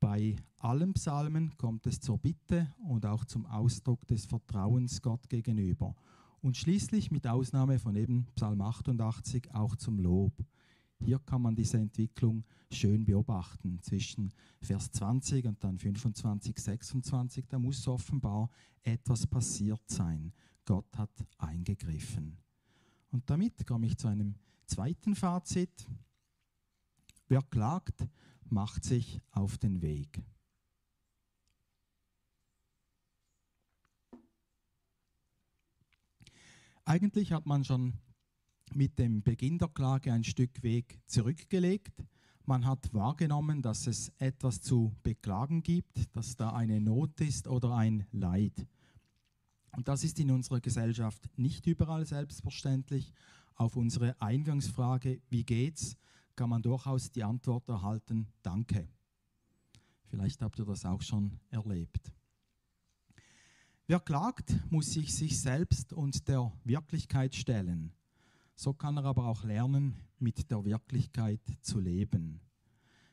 Bei 0.00 0.36
allen 0.56 0.94
Psalmen 0.94 1.54
kommt 1.58 1.86
es 1.86 2.00
zur 2.00 2.16
Bitte 2.16 2.72
und 2.78 3.04
auch 3.04 3.26
zum 3.26 3.44
Ausdruck 3.44 4.06
des 4.06 4.24
Vertrauens 4.24 5.02
Gott 5.02 5.28
gegenüber. 5.28 5.94
Und 6.40 6.56
schließlich 6.56 7.10
mit 7.10 7.26
Ausnahme 7.26 7.78
von 7.78 7.94
eben 7.94 8.24
Psalm 8.36 8.62
88 8.62 9.52
auch 9.52 9.76
zum 9.76 9.98
Lob. 9.98 10.32
Hier 11.00 11.18
kann 11.20 11.42
man 11.42 11.54
diese 11.54 11.78
Entwicklung 11.78 12.44
schön 12.72 13.04
beobachten 13.04 13.80
zwischen 13.82 14.32
Vers 14.60 14.90
20 14.92 15.46
und 15.46 15.62
dann 15.62 15.78
25, 15.78 16.58
26. 16.58 17.46
Da 17.48 17.58
muss 17.58 17.86
offenbar 17.86 18.50
etwas 18.82 19.26
passiert 19.26 19.82
sein. 19.86 20.32
Gott 20.64 20.96
hat 20.96 21.10
eingegriffen. 21.38 22.36
Und 23.10 23.30
damit 23.30 23.66
komme 23.66 23.86
ich 23.86 23.96
zu 23.96 24.08
einem 24.08 24.34
zweiten 24.66 25.14
Fazit. 25.14 25.86
Wer 27.28 27.42
klagt, 27.42 28.06
macht 28.44 28.84
sich 28.84 29.20
auf 29.30 29.56
den 29.58 29.80
Weg. 29.80 30.22
Eigentlich 36.84 37.32
hat 37.32 37.44
man 37.44 37.64
schon 37.64 37.92
mit 38.74 38.98
dem 38.98 39.22
Beginn 39.22 39.58
der 39.58 39.68
Klage 39.68 40.12
ein 40.12 40.24
Stück 40.24 40.62
Weg 40.62 40.98
zurückgelegt. 41.06 42.04
Man 42.44 42.64
hat 42.64 42.92
wahrgenommen, 42.94 43.62
dass 43.62 43.86
es 43.86 44.10
etwas 44.18 44.60
zu 44.60 44.94
beklagen 45.02 45.62
gibt, 45.62 46.14
dass 46.16 46.36
da 46.36 46.50
eine 46.54 46.80
Not 46.80 47.20
ist 47.20 47.46
oder 47.46 47.74
ein 47.74 48.06
Leid. 48.12 48.66
Und 49.76 49.86
das 49.86 50.02
ist 50.02 50.18
in 50.18 50.30
unserer 50.30 50.60
Gesellschaft 50.60 51.28
nicht 51.36 51.66
überall 51.66 52.06
selbstverständlich. 52.06 53.12
Auf 53.54 53.76
unsere 53.76 54.20
Eingangsfrage, 54.20 55.20
wie 55.28 55.44
geht's, 55.44 55.96
kann 56.36 56.50
man 56.50 56.62
durchaus 56.62 57.10
die 57.10 57.24
Antwort 57.24 57.68
erhalten, 57.68 58.28
danke. 58.42 58.88
Vielleicht 60.06 60.40
habt 60.40 60.58
ihr 60.58 60.64
das 60.64 60.84
auch 60.84 61.02
schon 61.02 61.38
erlebt. 61.50 62.12
Wer 63.86 64.00
klagt, 64.00 64.54
muss 64.70 64.92
sich 64.92 65.14
sich 65.14 65.40
selbst 65.40 65.92
und 65.92 66.28
der 66.28 66.52
Wirklichkeit 66.64 67.34
stellen. 67.34 67.92
So 68.60 68.74
kann 68.74 68.96
er 68.96 69.04
aber 69.04 69.28
auch 69.28 69.44
lernen, 69.44 69.94
mit 70.18 70.50
der 70.50 70.64
Wirklichkeit 70.64 71.40
zu 71.60 71.78
leben. 71.78 72.40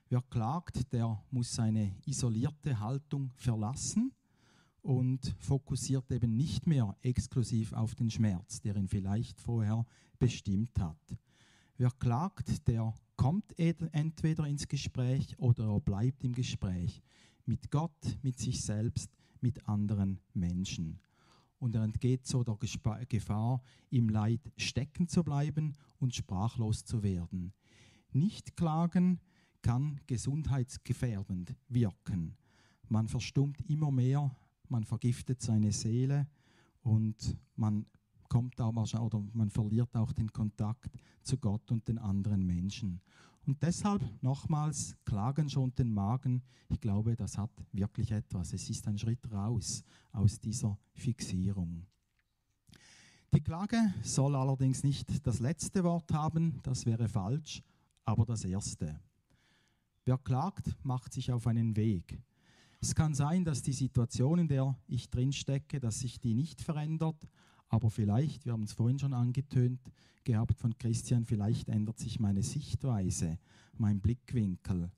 Wer 0.09 0.23
klagt, 0.23 0.91
der 0.91 1.23
muss 1.29 1.53
seine 1.53 1.93
isolierte 2.07 2.79
Haltung 2.79 3.29
verlassen 3.35 4.11
und 4.81 5.35
fokussiert 5.37 6.11
eben 6.11 6.35
nicht 6.35 6.65
mehr 6.65 6.97
exklusiv 7.03 7.73
auf 7.73 7.93
den 7.93 8.09
Schmerz, 8.09 8.59
der 8.59 8.75
ihn 8.75 8.87
vielleicht 8.87 9.39
vorher 9.39 9.85
bestimmt 10.17 10.79
hat. 10.79 11.15
Wer 11.77 11.91
klagt, 11.91 12.67
der 12.67 12.91
kommt 13.15 13.53
entweder 13.59 14.47
ins 14.47 14.67
Gespräch 14.67 15.37
oder 15.37 15.65
er 15.65 15.79
bleibt 15.79 16.23
im 16.23 16.33
Gespräch 16.33 17.03
mit 17.45 17.69
Gott, 17.69 18.17
mit 18.23 18.39
sich 18.39 18.63
selbst, 18.63 19.11
mit 19.41 19.67
anderen 19.69 20.19
Menschen. 20.33 20.99
Und 21.59 21.75
er 21.75 21.83
entgeht 21.83 22.25
so 22.27 22.43
der 22.43 22.57
Gefahr, 23.07 23.61
im 23.89 24.09
Leid 24.09 24.51
stecken 24.57 25.07
zu 25.07 25.23
bleiben 25.23 25.73
und 25.99 26.13
sprachlos 26.13 26.83
zu 26.83 27.01
werden. 27.01 27.53
Nicht 28.11 28.55
klagen 28.55 29.19
kann 29.61 29.99
gesundheitsgefährdend 30.07 31.55
wirken. 31.69 32.35
Man 32.87 33.07
verstummt 33.07 33.61
immer 33.67 33.91
mehr, 33.91 34.35
man 34.69 34.83
vergiftet 34.83 35.41
seine 35.41 35.71
Seele 35.71 36.27
und 36.83 37.37
man 37.55 37.85
kommt 38.29 38.59
auch 38.59 38.73
oder 38.73 39.23
man 39.33 39.49
verliert 39.49 39.95
auch 39.95 40.11
den 40.11 40.31
Kontakt 40.31 40.97
zu 41.23 41.37
Gott 41.37 41.71
und 41.71 41.87
den 41.87 41.97
anderen 41.97 42.45
Menschen. 42.45 43.01
Und 43.45 43.61
deshalb 43.61 44.01
nochmals, 44.23 44.95
Klagen 45.05 45.49
schont 45.49 45.77
den 45.77 45.93
Magen. 45.93 46.41
Ich 46.69 46.79
glaube, 46.79 47.15
das 47.15 47.37
hat 47.37 47.51
wirklich 47.71 48.11
etwas. 48.11 48.53
Es 48.53 48.69
ist 48.69 48.87
ein 48.87 48.97
Schritt 48.97 49.31
raus 49.31 49.83
aus 50.11 50.39
dieser 50.39 50.77
Fixierung. 50.93 51.85
Die 53.33 53.41
Klage 53.41 53.93
soll 54.01 54.35
allerdings 54.35 54.83
nicht 54.83 55.25
das 55.27 55.39
letzte 55.39 55.83
Wort 55.83 56.11
haben, 56.13 56.59
das 56.63 56.85
wäre 56.85 57.07
falsch, 57.07 57.61
aber 58.05 58.25
das 58.25 58.45
erste. 58.45 58.99
Wer 60.05 60.17
klagt, 60.17 60.73
macht 60.83 61.13
sich 61.13 61.31
auf 61.31 61.45
einen 61.45 61.75
Weg. 61.75 62.21
Es 62.79 62.95
kann 62.95 63.13
sein, 63.13 63.43
dass 63.43 63.61
die 63.61 63.73
Situation, 63.73 64.39
in 64.39 64.47
der 64.47 64.77
ich 64.87 65.09
drin 65.09 65.33
stecke, 65.33 65.79
dass 65.79 65.99
sich 65.99 66.19
die 66.19 66.33
nicht 66.33 66.61
verändert, 66.61 67.27
aber 67.75 67.89
vielleicht, 67.89 68.45
wir 68.45 68.53
haben 68.53 68.63
es 68.63 68.71
vorhin 68.71 68.97
schon 68.97 69.13
angetönt 69.13 69.81
gehabt 70.23 70.57
von 70.57 70.77
Christian, 70.77 71.25
vielleicht 71.25 71.67
ändert 71.67 71.99
sich 71.99 72.21
meine 72.21 72.41
Sichtweise, 72.41 73.37
mein 73.77 73.99
Blickwinkel. 73.99 74.89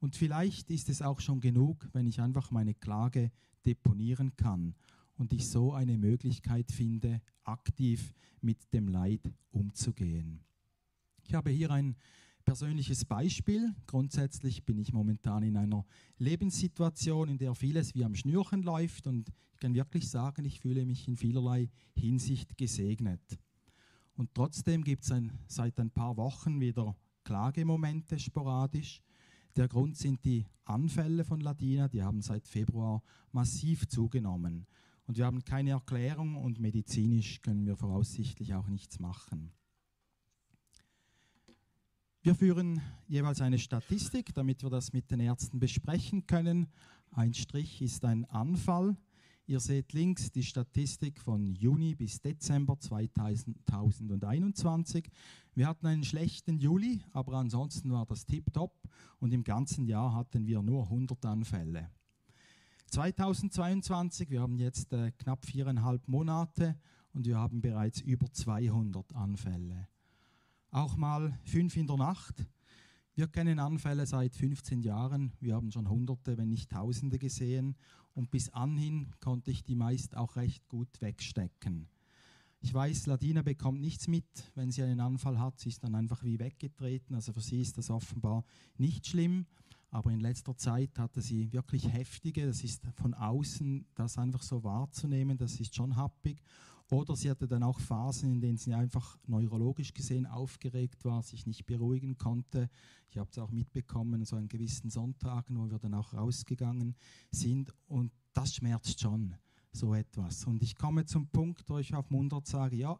Und 0.00 0.16
vielleicht 0.16 0.68
ist 0.70 0.88
es 0.88 1.00
auch 1.00 1.20
schon 1.20 1.40
genug, 1.40 1.88
wenn 1.92 2.06
ich 2.06 2.20
einfach 2.20 2.50
meine 2.50 2.74
Klage 2.74 3.30
deponieren 3.64 4.34
kann 4.36 4.74
und 5.16 5.32
ich 5.32 5.48
so 5.48 5.72
eine 5.72 5.96
Möglichkeit 5.96 6.72
finde, 6.72 7.22
aktiv 7.44 8.12
mit 8.40 8.72
dem 8.74 8.88
Leid 8.88 9.32
umzugehen. 9.52 10.40
Ich 11.22 11.34
habe 11.34 11.50
hier 11.50 11.70
ein 11.70 11.94
persönliches 12.44 13.04
Beispiel. 13.04 13.74
Grundsätzlich 13.86 14.64
bin 14.64 14.78
ich 14.78 14.92
momentan 14.92 15.42
in 15.42 15.56
einer 15.56 15.84
Lebenssituation, 16.18 17.28
in 17.28 17.38
der 17.38 17.54
vieles 17.54 17.94
wie 17.94 18.04
am 18.04 18.14
Schnürchen 18.14 18.62
läuft 18.62 19.06
und 19.06 19.30
ich 19.54 19.60
kann 19.60 19.74
wirklich 19.74 20.08
sagen, 20.08 20.44
ich 20.44 20.60
fühle 20.60 20.84
mich 20.84 21.08
in 21.08 21.16
vielerlei 21.16 21.70
Hinsicht 21.94 22.56
gesegnet. 22.56 23.20
Und 24.16 24.34
trotzdem 24.34 24.84
gibt 24.84 25.04
es 25.04 25.12
ein, 25.12 25.32
seit 25.46 25.78
ein 25.80 25.90
paar 25.90 26.16
Wochen 26.16 26.60
wieder 26.60 26.96
Klagemomente 27.24 28.18
sporadisch. 28.18 29.02
Der 29.56 29.68
Grund 29.68 29.96
sind 29.96 30.24
die 30.24 30.46
Anfälle 30.64 31.24
von 31.24 31.40
Ladina, 31.40 31.88
die 31.88 32.02
haben 32.02 32.20
seit 32.20 32.46
Februar 32.46 33.02
massiv 33.32 33.88
zugenommen. 33.88 34.66
Und 35.06 35.16
wir 35.16 35.26
haben 35.26 35.44
keine 35.44 35.70
Erklärung 35.70 36.36
und 36.36 36.60
medizinisch 36.60 37.42
können 37.42 37.66
wir 37.66 37.76
voraussichtlich 37.76 38.54
auch 38.54 38.68
nichts 38.68 38.98
machen. 38.98 39.52
Wir 42.24 42.34
führen 42.34 42.80
jeweils 43.06 43.40
eine 43.42 43.58
Statistik, 43.58 44.32
damit 44.32 44.62
wir 44.62 44.70
das 44.70 44.94
mit 44.94 45.10
den 45.10 45.20
Ärzten 45.20 45.60
besprechen 45.60 46.26
können. 46.26 46.68
Ein 47.10 47.34
Strich 47.34 47.82
ist 47.82 48.02
ein 48.06 48.24
Anfall. 48.30 48.96
Ihr 49.46 49.60
seht 49.60 49.92
links 49.92 50.32
die 50.32 50.42
Statistik 50.42 51.20
von 51.20 51.54
Juni 51.54 51.94
bis 51.94 52.22
Dezember 52.22 52.80
2021. 52.80 55.10
Wir 55.54 55.68
hatten 55.68 55.86
einen 55.86 56.02
schlechten 56.02 56.58
Juli, 56.58 57.02
aber 57.12 57.34
ansonsten 57.34 57.92
war 57.92 58.06
das 58.06 58.24
tiptop 58.24 58.72
und 59.18 59.34
im 59.34 59.44
ganzen 59.44 59.86
Jahr 59.86 60.14
hatten 60.14 60.46
wir 60.46 60.62
nur 60.62 60.84
100 60.84 61.26
Anfälle. 61.26 61.90
2022, 62.90 64.30
wir 64.30 64.40
haben 64.40 64.58
jetzt 64.58 64.94
äh, 64.94 65.12
knapp 65.18 65.44
viereinhalb 65.44 66.08
Monate 66.08 66.80
und 67.12 67.26
wir 67.26 67.36
haben 67.36 67.60
bereits 67.60 68.00
über 68.00 68.32
200 68.32 69.14
Anfälle 69.14 69.88
auch 70.74 70.96
mal 70.96 71.38
fünf 71.44 71.76
in 71.76 71.86
der 71.86 71.96
Nacht. 71.96 72.44
Wir 73.14 73.28
kennen 73.28 73.60
Anfälle 73.60 74.06
seit 74.06 74.34
15 74.34 74.82
Jahren. 74.82 75.32
Wir 75.40 75.54
haben 75.54 75.70
schon 75.70 75.88
Hunderte, 75.88 76.36
wenn 76.36 76.48
nicht 76.48 76.70
Tausende 76.70 77.18
gesehen. 77.18 77.76
Und 78.12 78.30
bis 78.32 78.48
anhin 78.50 79.12
konnte 79.20 79.52
ich 79.52 79.62
die 79.62 79.76
meist 79.76 80.16
auch 80.16 80.34
recht 80.34 80.68
gut 80.68 81.00
wegstecken. 81.00 81.88
Ich 82.60 82.74
weiß, 82.74 83.06
Ladina 83.06 83.42
bekommt 83.42 83.80
nichts 83.80 84.08
mit, 84.08 84.24
wenn 84.56 84.72
sie 84.72 84.82
einen 84.82 84.98
Anfall 84.98 85.38
hat. 85.38 85.60
Sie 85.60 85.68
ist 85.68 85.84
dann 85.84 85.94
einfach 85.94 86.24
wie 86.24 86.40
weggetreten. 86.40 87.14
Also 87.14 87.32
für 87.32 87.40
sie 87.40 87.60
ist 87.60 87.78
das 87.78 87.90
offenbar 87.90 88.44
nicht 88.76 89.06
schlimm. 89.06 89.46
Aber 89.90 90.10
in 90.10 90.18
letzter 90.18 90.56
Zeit 90.56 90.98
hatte 90.98 91.22
sie 91.22 91.52
wirklich 91.52 91.92
heftige, 91.92 92.46
das 92.46 92.64
ist 92.64 92.82
von 92.96 93.14
außen, 93.14 93.86
das 93.94 94.18
einfach 94.18 94.42
so 94.42 94.64
wahrzunehmen, 94.64 95.38
das 95.38 95.60
ist 95.60 95.76
schon 95.76 95.94
happig. 95.94 96.42
Oder 96.90 97.16
sie 97.16 97.30
hatte 97.30 97.48
dann 97.48 97.62
auch 97.62 97.80
Phasen, 97.80 98.30
in 98.30 98.40
denen 98.40 98.58
sie 98.58 98.74
einfach 98.74 99.18
neurologisch 99.26 99.94
gesehen 99.94 100.26
aufgeregt 100.26 101.04
war, 101.04 101.22
sich 101.22 101.46
nicht 101.46 101.64
beruhigen 101.64 102.18
konnte. 102.18 102.68
Ich 103.10 103.18
habe 103.18 103.30
es 103.30 103.38
auch 103.38 103.50
mitbekommen, 103.50 104.24
so 104.24 104.36
an 104.36 104.48
gewissen 104.48 104.90
Sonntagen, 104.90 105.58
wo 105.58 105.70
wir 105.70 105.78
dann 105.78 105.94
auch 105.94 106.12
rausgegangen 106.12 106.94
sind. 107.30 107.74
Und 107.86 108.12
das 108.34 108.54
schmerzt 108.54 109.00
schon, 109.00 109.34
so 109.72 109.94
etwas. 109.94 110.44
Und 110.46 110.62
ich 110.62 110.76
komme 110.76 111.06
zum 111.06 111.26
Punkt, 111.28 111.68
wo 111.68 111.78
ich 111.78 111.94
auf 111.94 112.10
Mundart 112.10 112.46
sage, 112.46 112.76
ja, 112.76 112.98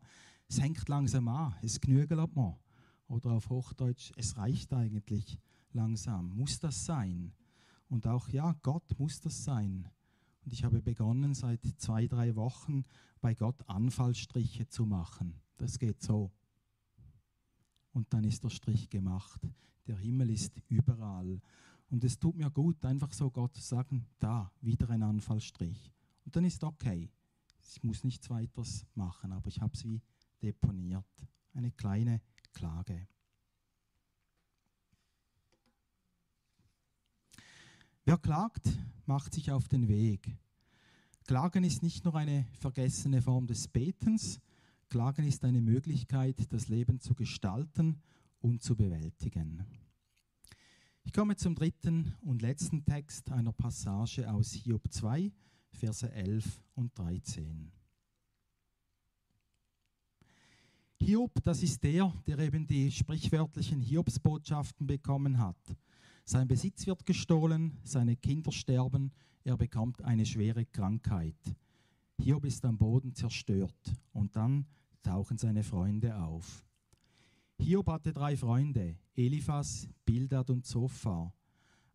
es 0.49 0.61
hängt 0.61 0.89
langsam 0.89 1.29
an, 1.29 1.55
es 1.63 1.81
genügelt 1.81 2.35
mir. 2.35 2.59
Oder 3.07 3.33
auf 3.33 3.51
Hochdeutsch, 3.51 4.13
es 4.17 4.37
reicht 4.37 4.73
eigentlich 4.73 5.39
langsam. 5.73 6.31
Muss 6.37 6.59
das 6.59 6.85
sein? 6.85 7.33
Und 7.89 8.07
auch, 8.07 8.29
ja, 8.31 8.55
Gott 8.63 8.99
muss 8.99 9.21
das 9.21 9.45
sein. 9.45 9.89
Und 10.45 10.53
ich 10.53 10.65
habe 10.65 10.83
begonnen, 10.83 11.35
seit 11.35 11.61
zwei, 11.79 12.07
drei 12.07 12.35
Wochen 12.37 12.85
bei 13.25 13.33
Gott 13.33 13.67
Anfallstriche 13.71 14.69
zu 14.69 14.85
machen. 14.85 15.41
Das 15.57 15.79
geht 15.79 16.03
so. 16.03 16.31
Und 17.93 18.13
dann 18.13 18.23
ist 18.23 18.45
der 18.45 18.51
Strich 18.51 18.91
gemacht. 18.91 19.41
Der 19.87 19.97
Himmel 19.97 20.29
ist 20.29 20.61
überall. 20.69 21.41
Und 21.89 22.05
es 22.05 22.19
tut 22.19 22.37
mir 22.37 22.51
gut, 22.51 22.85
einfach 22.85 23.15
so 23.15 23.31
Gott 23.31 23.55
zu 23.55 23.63
sagen, 23.63 24.05
da, 24.19 24.53
wieder 24.61 24.91
ein 24.91 25.03
Anfallstrich. 25.03 25.91
Und 26.27 26.37
dann 26.37 26.45
ist 26.45 26.63
okay. 26.65 27.11
Ich 27.63 27.83
muss 27.83 28.05
nichts 28.05 28.29
weiteres 28.29 28.85
machen, 28.95 29.33
aber 29.33 29.49
ich 29.49 29.63
habe 29.63 29.73
es 29.73 29.87
wie 29.87 30.03
deponiert. 30.43 31.27
Eine 31.55 31.71
kleine 31.71 32.21
Klage. 32.53 33.09
Wer 38.05 38.19
klagt, 38.19 38.69
macht 39.07 39.33
sich 39.33 39.51
auf 39.51 39.67
den 39.69 39.89
Weg. 39.89 40.37
Klagen 41.27 41.65
ist 41.65 41.83
nicht 41.83 42.05
nur 42.05 42.15
eine 42.17 42.47
vergessene 42.61 43.23
Form 43.23 43.47
des 43.47 43.67
Betens, 43.67 44.41
Klagen 44.91 45.27
ist 45.27 45.43
eine 45.45 45.63
Möglichkeit, 45.63 46.53
das 46.53 46.69
Leben 46.69 47.01
zu 47.01 47.15
gestalten 47.15 48.03
und 48.41 48.63
zu 48.63 48.77
bewältigen. 48.77 49.65
Ich 51.03 51.15
komme 51.15 51.35
zum 51.37 51.55
dritten 51.55 52.15
und 52.21 52.43
letzten 52.43 52.85
Text 52.85 53.33
einer 53.33 53.53
Passage 53.53 54.31
aus 54.31 54.53
Hiob 54.53 54.93
2, 54.93 55.33
Verse 55.73 56.13
11 56.13 56.63
und 56.75 56.99
13. 56.99 57.73
Hiob, 61.01 61.43
das 61.43 61.63
ist 61.63 61.83
der, 61.83 62.13
der 62.27 62.39
eben 62.39 62.67
die 62.67 62.91
sprichwörtlichen 62.91 63.81
Hiobsbotschaften 63.81 64.87
bekommen 64.87 65.39
hat. 65.39 65.57
Sein 66.27 66.49
Besitz 66.49 66.87
wird 66.87 67.07
gestohlen, 67.07 67.79
seine 67.83 68.17
Kinder 68.17 68.53
sterben, 68.53 69.11
er 69.45 69.57
bekommt 69.59 70.03
eine 70.03 70.25
schwere 70.25 70.65
Krankheit. 70.65 71.37
Hiob 72.19 72.47
ist 72.47 72.65
am 72.65 72.79
Boden 72.79 73.15
zerstört 73.15 73.93
und 74.13 74.35
dann 74.37 74.67
tauchen 75.03 75.37
seine 75.37 75.63
Freunde 75.63 76.17
auf. 76.17 76.65
Hiob 77.59 77.89
hatte 77.89 78.13
drei 78.13 78.37
Freunde, 78.37 78.97
Eliphas, 79.15 79.89
Bildad 80.07 80.51
und 80.51 80.65
Zophar. 80.65 81.35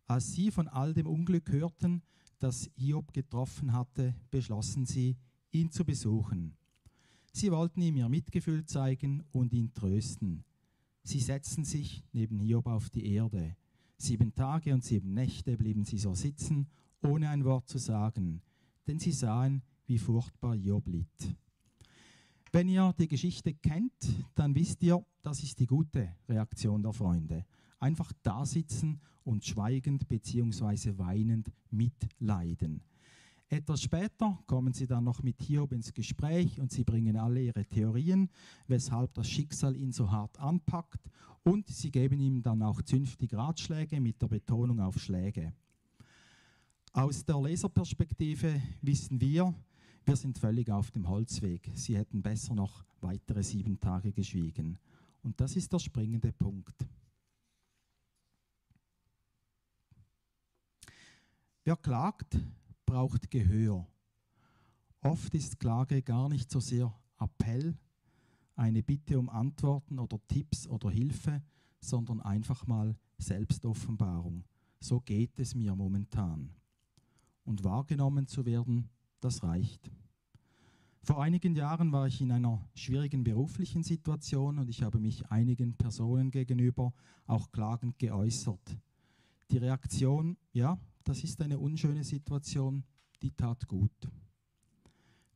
Als 0.06 0.32
sie 0.32 0.50
von 0.50 0.68
all 0.68 0.94
dem 0.94 1.06
Unglück 1.06 1.50
hörten, 1.50 2.02
das 2.38 2.70
Hiob 2.76 3.12
getroffen 3.12 3.72
hatte, 3.72 4.14
beschlossen 4.30 4.86
sie, 4.86 5.16
ihn 5.50 5.70
zu 5.70 5.84
besuchen. 5.84 6.56
Sie 7.32 7.50
wollten 7.50 7.82
ihm 7.82 7.96
ihr 7.96 8.08
Mitgefühl 8.08 8.64
zeigen 8.64 9.24
und 9.32 9.52
ihn 9.52 9.72
trösten. 9.72 10.44
Sie 11.02 11.20
setzten 11.20 11.64
sich 11.64 12.04
neben 12.12 12.38
Hiob 12.38 12.66
auf 12.66 12.90
die 12.90 13.12
Erde. 13.12 13.56
Sieben 13.96 14.34
Tage 14.34 14.72
und 14.72 14.84
sieben 14.84 15.12
Nächte 15.14 15.56
blieben 15.56 15.84
sie 15.84 15.98
so 15.98 16.14
sitzen, 16.14 16.68
ohne 17.02 17.28
ein 17.28 17.44
Wort 17.44 17.68
zu 17.68 17.78
sagen, 17.78 18.42
denn 18.86 18.98
sie 18.98 19.12
sahen, 19.12 19.62
wie 19.86 19.98
furchtbar 19.98 20.54
Job 20.54 20.86
litt. 20.86 21.36
Wenn 22.52 22.68
ihr 22.68 22.92
die 22.98 23.08
Geschichte 23.08 23.54
kennt, 23.54 23.92
dann 24.34 24.54
wisst 24.54 24.82
ihr, 24.82 25.04
das 25.22 25.42
ist 25.42 25.58
die 25.60 25.66
gute 25.66 26.16
Reaktion 26.28 26.82
der 26.82 26.92
Freunde. 26.92 27.44
Einfach 27.78 28.12
da 28.22 28.44
sitzen 28.44 29.00
und 29.24 29.44
schweigend 29.44 30.08
bzw. 30.08 30.98
weinend 30.98 31.52
mitleiden. 31.70 32.82
Etwas 33.48 33.82
später 33.82 34.38
kommen 34.46 34.72
sie 34.72 34.86
dann 34.86 35.04
noch 35.04 35.22
mit 35.22 35.42
Hiob 35.42 35.72
ins 35.72 35.92
Gespräch 35.92 36.60
und 36.60 36.70
sie 36.70 36.84
bringen 36.84 37.16
alle 37.16 37.42
ihre 37.42 37.64
Theorien, 37.64 38.30
weshalb 38.68 39.14
das 39.14 39.28
Schicksal 39.28 39.76
ihn 39.76 39.92
so 39.92 40.10
hart 40.10 40.38
anpackt 40.38 41.10
und 41.42 41.68
sie 41.68 41.90
geben 41.90 42.20
ihm 42.20 42.42
dann 42.42 42.62
auch 42.62 42.82
zünftig 42.82 43.34
Ratschläge 43.34 44.00
mit 44.00 44.22
der 44.22 44.28
Betonung 44.28 44.80
auf 44.80 45.00
Schläge. 45.00 45.52
Aus 46.92 47.24
der 47.24 47.40
Leserperspektive 47.40 48.60
wissen 48.82 49.20
wir, 49.20 49.54
wir 50.04 50.16
sind 50.16 50.38
völlig 50.38 50.70
auf 50.70 50.90
dem 50.90 51.08
Holzweg. 51.08 51.70
Sie 51.74 51.96
hätten 51.96 52.20
besser 52.20 52.52
noch 52.54 52.84
weitere 53.00 53.44
sieben 53.44 53.78
Tage 53.78 54.12
geschwiegen. 54.12 54.76
Und 55.22 55.40
das 55.40 55.54
ist 55.54 55.72
der 55.72 55.78
springende 55.78 56.32
Punkt. 56.32 56.84
Wer 61.62 61.76
klagt, 61.76 62.36
braucht 62.84 63.30
Gehör. 63.30 63.86
Oft 65.02 65.32
ist 65.34 65.60
Klage 65.60 66.02
gar 66.02 66.28
nicht 66.28 66.50
so 66.50 66.58
sehr 66.58 66.92
Appell, 67.20 67.76
eine 68.56 68.82
Bitte 68.82 69.16
um 69.16 69.28
Antworten 69.28 70.00
oder 70.00 70.18
Tipps 70.26 70.66
oder 70.66 70.90
Hilfe, 70.90 71.40
sondern 71.78 72.20
einfach 72.20 72.66
mal 72.66 72.96
Selbstoffenbarung. 73.18 74.44
So 74.80 75.00
geht 75.00 75.38
es 75.38 75.54
mir 75.54 75.76
momentan. 75.76 76.50
Und 77.50 77.64
wahrgenommen 77.64 78.28
zu 78.28 78.46
werden, 78.46 78.88
das 79.18 79.42
reicht. 79.42 79.90
Vor 81.02 81.20
einigen 81.20 81.56
Jahren 81.56 81.90
war 81.90 82.06
ich 82.06 82.20
in 82.20 82.30
einer 82.30 82.64
schwierigen 82.76 83.24
beruflichen 83.24 83.82
Situation 83.82 84.60
und 84.60 84.68
ich 84.70 84.84
habe 84.84 85.00
mich 85.00 85.26
einigen 85.32 85.74
Personen 85.74 86.30
gegenüber 86.30 86.92
auch 87.26 87.50
klagend 87.50 87.98
geäußert. 87.98 88.78
Die 89.50 89.58
Reaktion, 89.58 90.36
ja, 90.52 90.78
das 91.02 91.24
ist 91.24 91.42
eine 91.42 91.58
unschöne 91.58 92.04
Situation, 92.04 92.84
die 93.20 93.32
tat 93.32 93.66
gut. 93.66 94.08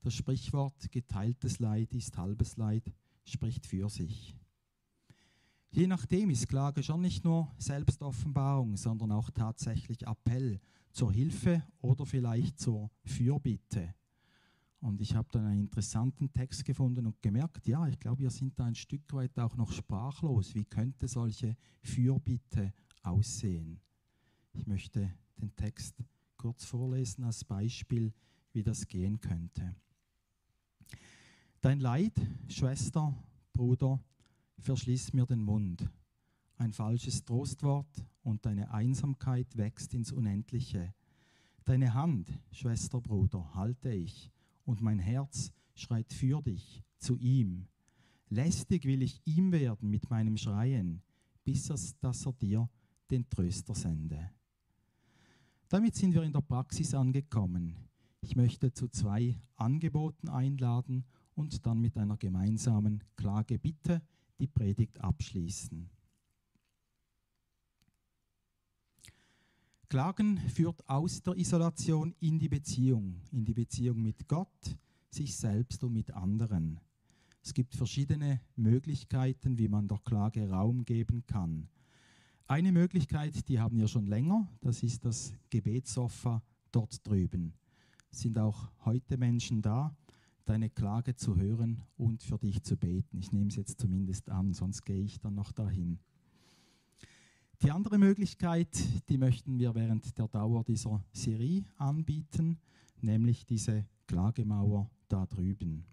Das 0.01 0.15
Sprichwort 0.15 0.93
geteiltes 0.93 1.59
Leid 1.59 1.93
ist 1.95 2.17
halbes 2.17 2.57
Leid 2.57 2.93
spricht 3.25 3.67
für 3.67 3.91
sich. 3.91 4.37
Je 5.75 5.89
nachdem 5.89 6.31
ist 6.31 6.47
Klage 6.47 6.85
schon 6.85 7.01
nicht 7.01 7.25
nur 7.25 7.53
Selbstoffenbarung, 7.59 8.77
sondern 8.77 9.11
auch 9.11 9.29
tatsächlich 9.31 10.07
Appell 10.07 10.61
zur 10.93 11.13
Hilfe 11.13 11.65
oder 11.81 12.07
vielleicht 12.07 12.61
zur 12.61 12.93
Fürbitte. 13.03 13.93
Und 14.81 15.01
ich 15.01 15.17
habe 15.17 15.27
dann 15.33 15.47
einen 15.47 15.63
interessanten 15.63 16.33
Text 16.33 16.65
gefunden 16.65 17.07
und 17.07 17.21
gemerkt, 17.21 17.67
ja, 17.67 17.89
ich 17.89 17.99
glaube, 17.99 18.23
wir 18.23 18.31
sind 18.31 18.57
da 18.57 18.67
ein 18.67 18.77
Stück 18.77 19.13
weit 19.15 19.37
auch 19.41 19.57
noch 19.57 19.73
sprachlos. 19.73 20.55
Wie 20.55 20.65
könnte 20.65 21.09
solche 21.09 21.57
Fürbitte 21.83 22.73
aussehen? 23.03 23.81
Ich 24.53 24.69
möchte 24.69 25.11
den 25.39 25.57
Text 25.57 25.97
kurz 26.37 26.65
vorlesen 26.65 27.25
als 27.25 27.43
Beispiel, 27.43 28.13
wie 28.53 28.63
das 28.63 28.87
gehen 28.87 29.21
könnte. 29.21 29.75
Dein 31.61 31.81
Leid, 31.81 32.13
Schwester, 32.47 33.13
Bruder, 33.53 33.99
verschließ 34.59 35.13
mir 35.13 35.27
den 35.27 35.43
Mund. 35.43 35.89
Ein 36.57 36.73
falsches 36.73 37.25
Trostwort 37.25 38.05
und 38.23 38.47
deine 38.47 38.73
Einsamkeit 38.73 39.57
wächst 39.57 39.95
ins 39.95 40.13
Unendliche. 40.13 40.95
Deine 41.65 41.95
Hand, 41.95 42.29
Schwester, 42.53 43.01
Bruder, 43.01 43.55
halte 43.55 43.91
ich, 43.91 44.31
und 44.65 44.81
mein 44.81 44.99
Herz 44.99 45.53
schreit 45.75 46.13
für 46.13 46.41
dich 46.43 46.83
zu 46.99 47.17
ihm. 47.17 47.67
Lästig 48.29 48.85
will 48.85 49.03
ich 49.03 49.21
ihm 49.25 49.53
werden 49.53 49.91
mit 49.91 50.09
meinem 50.11 50.37
Schreien, 50.37 51.03
bis 51.45 51.71
es, 51.71 51.99
dass 51.99 52.27
er 52.27 52.33
dir 52.33 52.69
den 53.11 53.29
Tröster 53.29 53.75
sende. 53.75 54.31
Damit 55.69 55.95
sind 55.95 56.15
wir 56.15 56.23
in 56.23 56.33
der 56.33 56.41
Praxis 56.41 56.95
angekommen. 56.95 57.77
Ich 58.21 58.37
möchte 58.37 58.73
zu 58.73 58.89
zwei 58.89 59.39
Angeboten 59.57 60.29
einladen 60.29 61.05
und 61.35 61.67
dann 61.67 61.81
mit 61.81 61.99
einer 61.99 62.17
gemeinsamen 62.17 63.03
Klage 63.17 63.59
bitte 63.59 64.01
die 64.39 64.47
Predigt 64.47 65.01
abschließen. 65.01 65.91
Klagen 69.89 70.39
führt 70.39 70.89
aus 70.89 71.23
der 71.23 71.37
Isolation 71.37 72.15
in 72.19 72.39
die 72.39 72.49
Beziehung, 72.49 73.21
in 73.31 73.45
die 73.45 73.55
Beziehung 73.55 74.03
mit 74.03 74.27
Gott, 74.27 74.77
sich 75.09 75.37
selbst 75.37 75.85
und 75.85 75.93
mit 75.93 76.11
anderen. 76.11 76.81
Es 77.43 77.55
gibt 77.55 77.77
verschiedene 77.77 78.41
Möglichkeiten, 78.57 79.59
wie 79.59 79.69
man 79.69 79.87
der 79.87 79.99
Klage 79.99 80.49
Raum 80.49 80.85
geben 80.85 81.25
kann. 81.27 81.69
Eine 82.47 82.73
Möglichkeit, 82.73 83.49
die 83.49 83.61
haben 83.61 83.79
wir 83.79 83.87
schon 83.87 84.07
länger, 84.07 84.49
das 84.61 84.83
ist 84.83 85.05
das 85.05 85.33
Gebetssofa 85.51 86.43
dort 86.73 87.07
drüben. 87.07 87.55
Sind 88.11 88.39
auch 88.39 88.71
heute 88.85 89.17
Menschen 89.17 89.63
da, 89.63 89.95
deine 90.45 90.71
Klage 90.71 91.17
zu 91.17 91.37
hören 91.37 91.83
und 91.97 92.23
für 92.23 92.39
dich 92.39 92.63
zu 92.63 92.77
beten. 92.77 93.19
Ich 93.19 93.33
nehme 93.33 93.49
es 93.49 93.57
jetzt 93.57 93.81
zumindest 93.81 94.31
an, 94.31 94.53
sonst 94.53 94.85
gehe 94.85 95.03
ich 95.03 95.19
dann 95.19 95.35
noch 95.35 95.53
dahin. 95.53 95.99
Die 97.63 97.71
andere 97.71 97.99
Möglichkeit, 97.99 98.69
die 99.09 99.17
möchten 99.17 99.59
wir 99.59 99.75
während 99.75 100.19
der 100.19 100.29
Dauer 100.29 100.65
dieser 100.65 101.03
Serie 101.13 101.65
anbieten, 101.77 102.59
nämlich 103.01 103.47
diese 103.47 103.87
Klagemauer 104.07 104.91
da 105.09 105.27
drüben. 105.27 105.87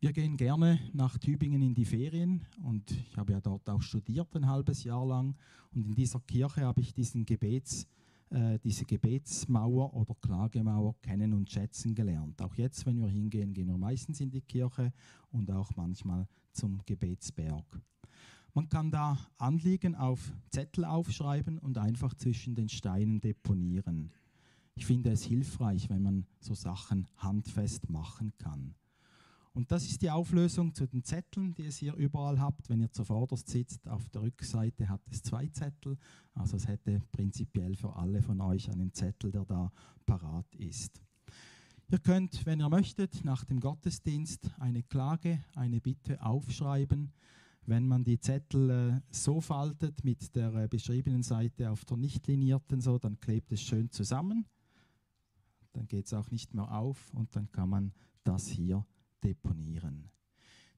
Wir 0.00 0.12
gehen 0.12 0.36
gerne 0.36 0.78
nach 0.92 1.18
Tübingen 1.18 1.62
in 1.62 1.74
die 1.74 1.84
Ferien 1.84 2.46
und 2.62 2.90
ich 2.90 3.16
habe 3.16 3.32
ja 3.32 3.40
dort 3.40 3.68
auch 3.68 3.82
studiert 3.82 4.34
ein 4.36 4.46
halbes 4.46 4.84
Jahr 4.84 5.06
lang 5.06 5.34
und 5.74 5.86
in 5.86 5.94
dieser 5.94 6.20
Kirche 6.20 6.62
habe 6.62 6.80
ich 6.80 6.94
diesen 6.94 7.26
Gebets 7.26 7.86
äh, 8.36 8.58
diese 8.58 8.84
Gebetsmauer 8.84 9.94
oder 9.94 10.14
Klagemauer 10.20 10.94
kennen 11.00 11.32
und 11.32 11.50
schätzen 11.50 11.94
gelernt. 11.94 12.42
Auch 12.42 12.54
jetzt, 12.56 12.84
wenn 12.84 13.00
wir 13.00 13.08
hingehen, 13.08 13.54
gehen 13.54 13.68
wir 13.68 13.78
meistens 13.78 14.20
in 14.20 14.30
die 14.30 14.42
Kirche 14.42 14.92
und 15.30 15.50
auch 15.50 15.74
manchmal 15.74 16.28
zum 16.52 16.82
Gebetsberg. 16.84 17.64
Man 18.52 18.68
kann 18.68 18.90
da 18.90 19.18
Anliegen 19.38 19.94
auf 19.94 20.32
Zettel 20.50 20.84
aufschreiben 20.84 21.58
und 21.58 21.78
einfach 21.78 22.12
zwischen 22.14 22.54
den 22.54 22.68
Steinen 22.68 23.20
deponieren. 23.20 24.12
Ich 24.74 24.84
finde 24.84 25.12
es 25.12 25.24
hilfreich, 25.24 25.88
wenn 25.88 26.02
man 26.02 26.26
so 26.38 26.52
Sachen 26.52 27.06
handfest 27.16 27.88
machen 27.88 28.34
kann. 28.36 28.74
Und 29.56 29.72
das 29.72 29.86
ist 29.86 30.02
die 30.02 30.10
Auflösung 30.10 30.74
zu 30.74 30.86
den 30.86 31.02
Zetteln, 31.02 31.54
die 31.54 31.64
es 31.64 31.78
hier 31.78 31.94
überall 31.94 32.38
habt. 32.38 32.68
Wenn 32.68 32.82
ihr 32.82 32.92
zuvorderst 32.92 33.48
sitzt, 33.48 33.88
auf 33.88 34.06
der 34.10 34.20
Rückseite 34.20 34.86
hat 34.86 35.00
es 35.10 35.22
zwei 35.22 35.46
Zettel. 35.46 35.96
Also 36.34 36.58
es 36.58 36.68
hätte 36.68 37.00
prinzipiell 37.10 37.74
für 37.74 37.96
alle 37.96 38.20
von 38.20 38.38
euch 38.42 38.70
einen 38.70 38.92
Zettel, 38.92 39.32
der 39.32 39.46
da 39.46 39.72
parat 40.04 40.54
ist. 40.56 41.00
Ihr 41.90 41.98
könnt, 42.00 42.44
wenn 42.44 42.60
ihr 42.60 42.68
möchtet, 42.68 43.24
nach 43.24 43.46
dem 43.46 43.60
Gottesdienst 43.60 44.50
eine 44.58 44.82
Klage, 44.82 45.42
eine 45.54 45.80
Bitte 45.80 46.20
aufschreiben. 46.22 47.14
Wenn 47.64 47.88
man 47.88 48.04
die 48.04 48.20
Zettel 48.20 48.68
äh, 48.68 49.00
so 49.10 49.40
faltet 49.40 50.04
mit 50.04 50.36
der 50.36 50.52
äh, 50.54 50.68
beschriebenen 50.68 51.22
Seite 51.22 51.70
auf 51.70 51.86
der 51.86 51.96
nicht 51.96 52.26
linierten, 52.26 52.82
so, 52.82 52.98
dann 52.98 53.18
klebt 53.20 53.50
es 53.52 53.62
schön 53.62 53.90
zusammen. 53.90 54.44
Dann 55.72 55.86
geht 55.86 56.04
es 56.04 56.12
auch 56.12 56.30
nicht 56.30 56.52
mehr 56.52 56.70
auf 56.70 57.10
und 57.14 57.34
dann 57.34 57.50
kann 57.52 57.70
man 57.70 57.94
das 58.22 58.48
hier 58.48 58.84
deponieren. 59.26 60.08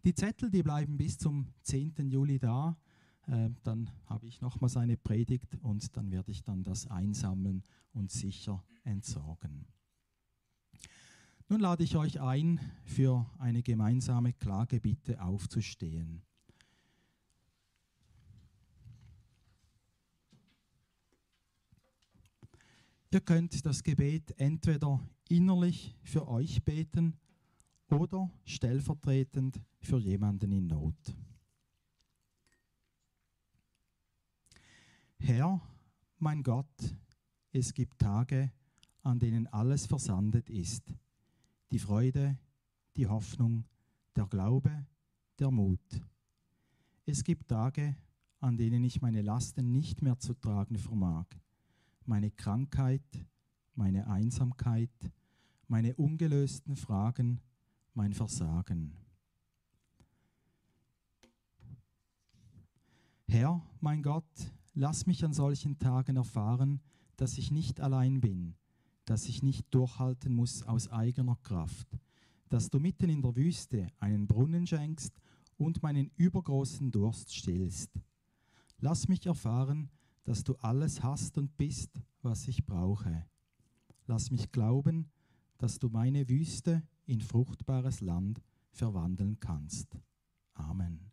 Die 0.04 0.14
Zettel, 0.14 0.50
die 0.50 0.62
bleiben 0.62 0.96
bis 0.96 1.18
zum 1.18 1.48
10. 1.64 2.08
Juli 2.08 2.38
da. 2.38 2.78
Äh, 3.26 3.50
dann 3.62 3.90
habe 4.06 4.26
ich 4.26 4.40
nochmals 4.40 4.76
eine 4.76 4.96
Predigt 4.96 5.56
und 5.60 5.94
dann 5.96 6.10
werde 6.10 6.30
ich 6.30 6.42
dann 6.42 6.62
das 6.62 6.86
einsammeln 6.86 7.62
und 7.92 8.10
sicher 8.10 8.64
entsorgen. 8.84 9.66
Nun 11.50 11.60
lade 11.60 11.84
ich 11.84 11.96
euch 11.96 12.20
ein, 12.20 12.60
für 12.84 13.26
eine 13.38 13.62
gemeinsame 13.62 14.32
Klagebitte 14.32 15.20
aufzustehen. 15.22 16.22
Ihr 23.10 23.20
könnt 23.20 23.64
das 23.64 23.82
Gebet 23.82 24.38
entweder 24.38 25.00
innerlich 25.28 25.94
für 26.02 26.28
euch 26.28 26.62
beten 26.62 27.14
oder 27.90 28.30
stellvertretend 28.44 29.60
für 29.80 29.98
jemanden 29.98 30.52
in 30.52 30.66
Not. 30.66 31.16
Herr, 35.18 35.60
mein 36.18 36.42
Gott, 36.42 36.94
es 37.52 37.74
gibt 37.74 37.98
Tage, 37.98 38.52
an 39.02 39.18
denen 39.18 39.46
alles 39.48 39.86
versandet 39.86 40.48
ist. 40.50 40.94
Die 41.70 41.78
Freude, 41.78 42.38
die 42.96 43.06
Hoffnung, 43.06 43.64
der 44.16 44.26
Glaube, 44.26 44.86
der 45.38 45.50
Mut. 45.50 46.02
Es 47.06 47.24
gibt 47.24 47.48
Tage, 47.48 47.96
an 48.40 48.56
denen 48.56 48.84
ich 48.84 49.00
meine 49.00 49.22
Lasten 49.22 49.72
nicht 49.72 50.02
mehr 50.02 50.18
zu 50.18 50.34
tragen 50.34 50.76
vermag. 50.76 51.26
Meine 52.04 52.30
Krankheit, 52.30 53.26
meine 53.74 54.06
Einsamkeit, 54.08 54.90
meine 55.66 55.94
ungelösten 55.96 56.76
Fragen, 56.76 57.40
mein 57.94 58.12
Versagen. 58.12 58.92
Herr, 63.26 63.62
mein 63.80 64.02
Gott, 64.02 64.24
lass 64.74 65.06
mich 65.06 65.24
an 65.24 65.34
solchen 65.34 65.78
Tagen 65.78 66.16
erfahren, 66.16 66.80
dass 67.16 67.36
ich 67.36 67.50
nicht 67.50 67.80
allein 67.80 68.20
bin, 68.20 68.54
dass 69.04 69.28
ich 69.28 69.42
nicht 69.42 69.66
durchhalten 69.70 70.32
muss 70.32 70.62
aus 70.62 70.88
eigener 70.88 71.36
Kraft, 71.42 71.88
dass 72.48 72.70
du 72.70 72.78
mitten 72.78 73.10
in 73.10 73.20
der 73.20 73.36
Wüste 73.36 73.88
einen 73.98 74.26
Brunnen 74.26 74.66
schenkst 74.66 75.12
und 75.58 75.82
meinen 75.82 76.10
übergroßen 76.16 76.90
Durst 76.90 77.34
stillst. 77.34 77.90
Lass 78.80 79.08
mich 79.08 79.26
erfahren, 79.26 79.90
dass 80.24 80.44
du 80.44 80.54
alles 80.56 81.02
hast 81.02 81.36
und 81.36 81.56
bist, 81.56 81.90
was 82.22 82.48
ich 82.48 82.64
brauche. 82.64 83.26
Lass 84.06 84.30
mich 84.30 84.50
glauben, 84.52 85.10
dass 85.58 85.78
du 85.78 85.88
meine 85.88 86.28
Wüste 86.28 86.82
in 87.08 87.20
fruchtbares 87.20 88.00
Land 88.00 88.40
verwandeln 88.70 89.40
kannst. 89.40 89.98
Amen. 90.54 91.10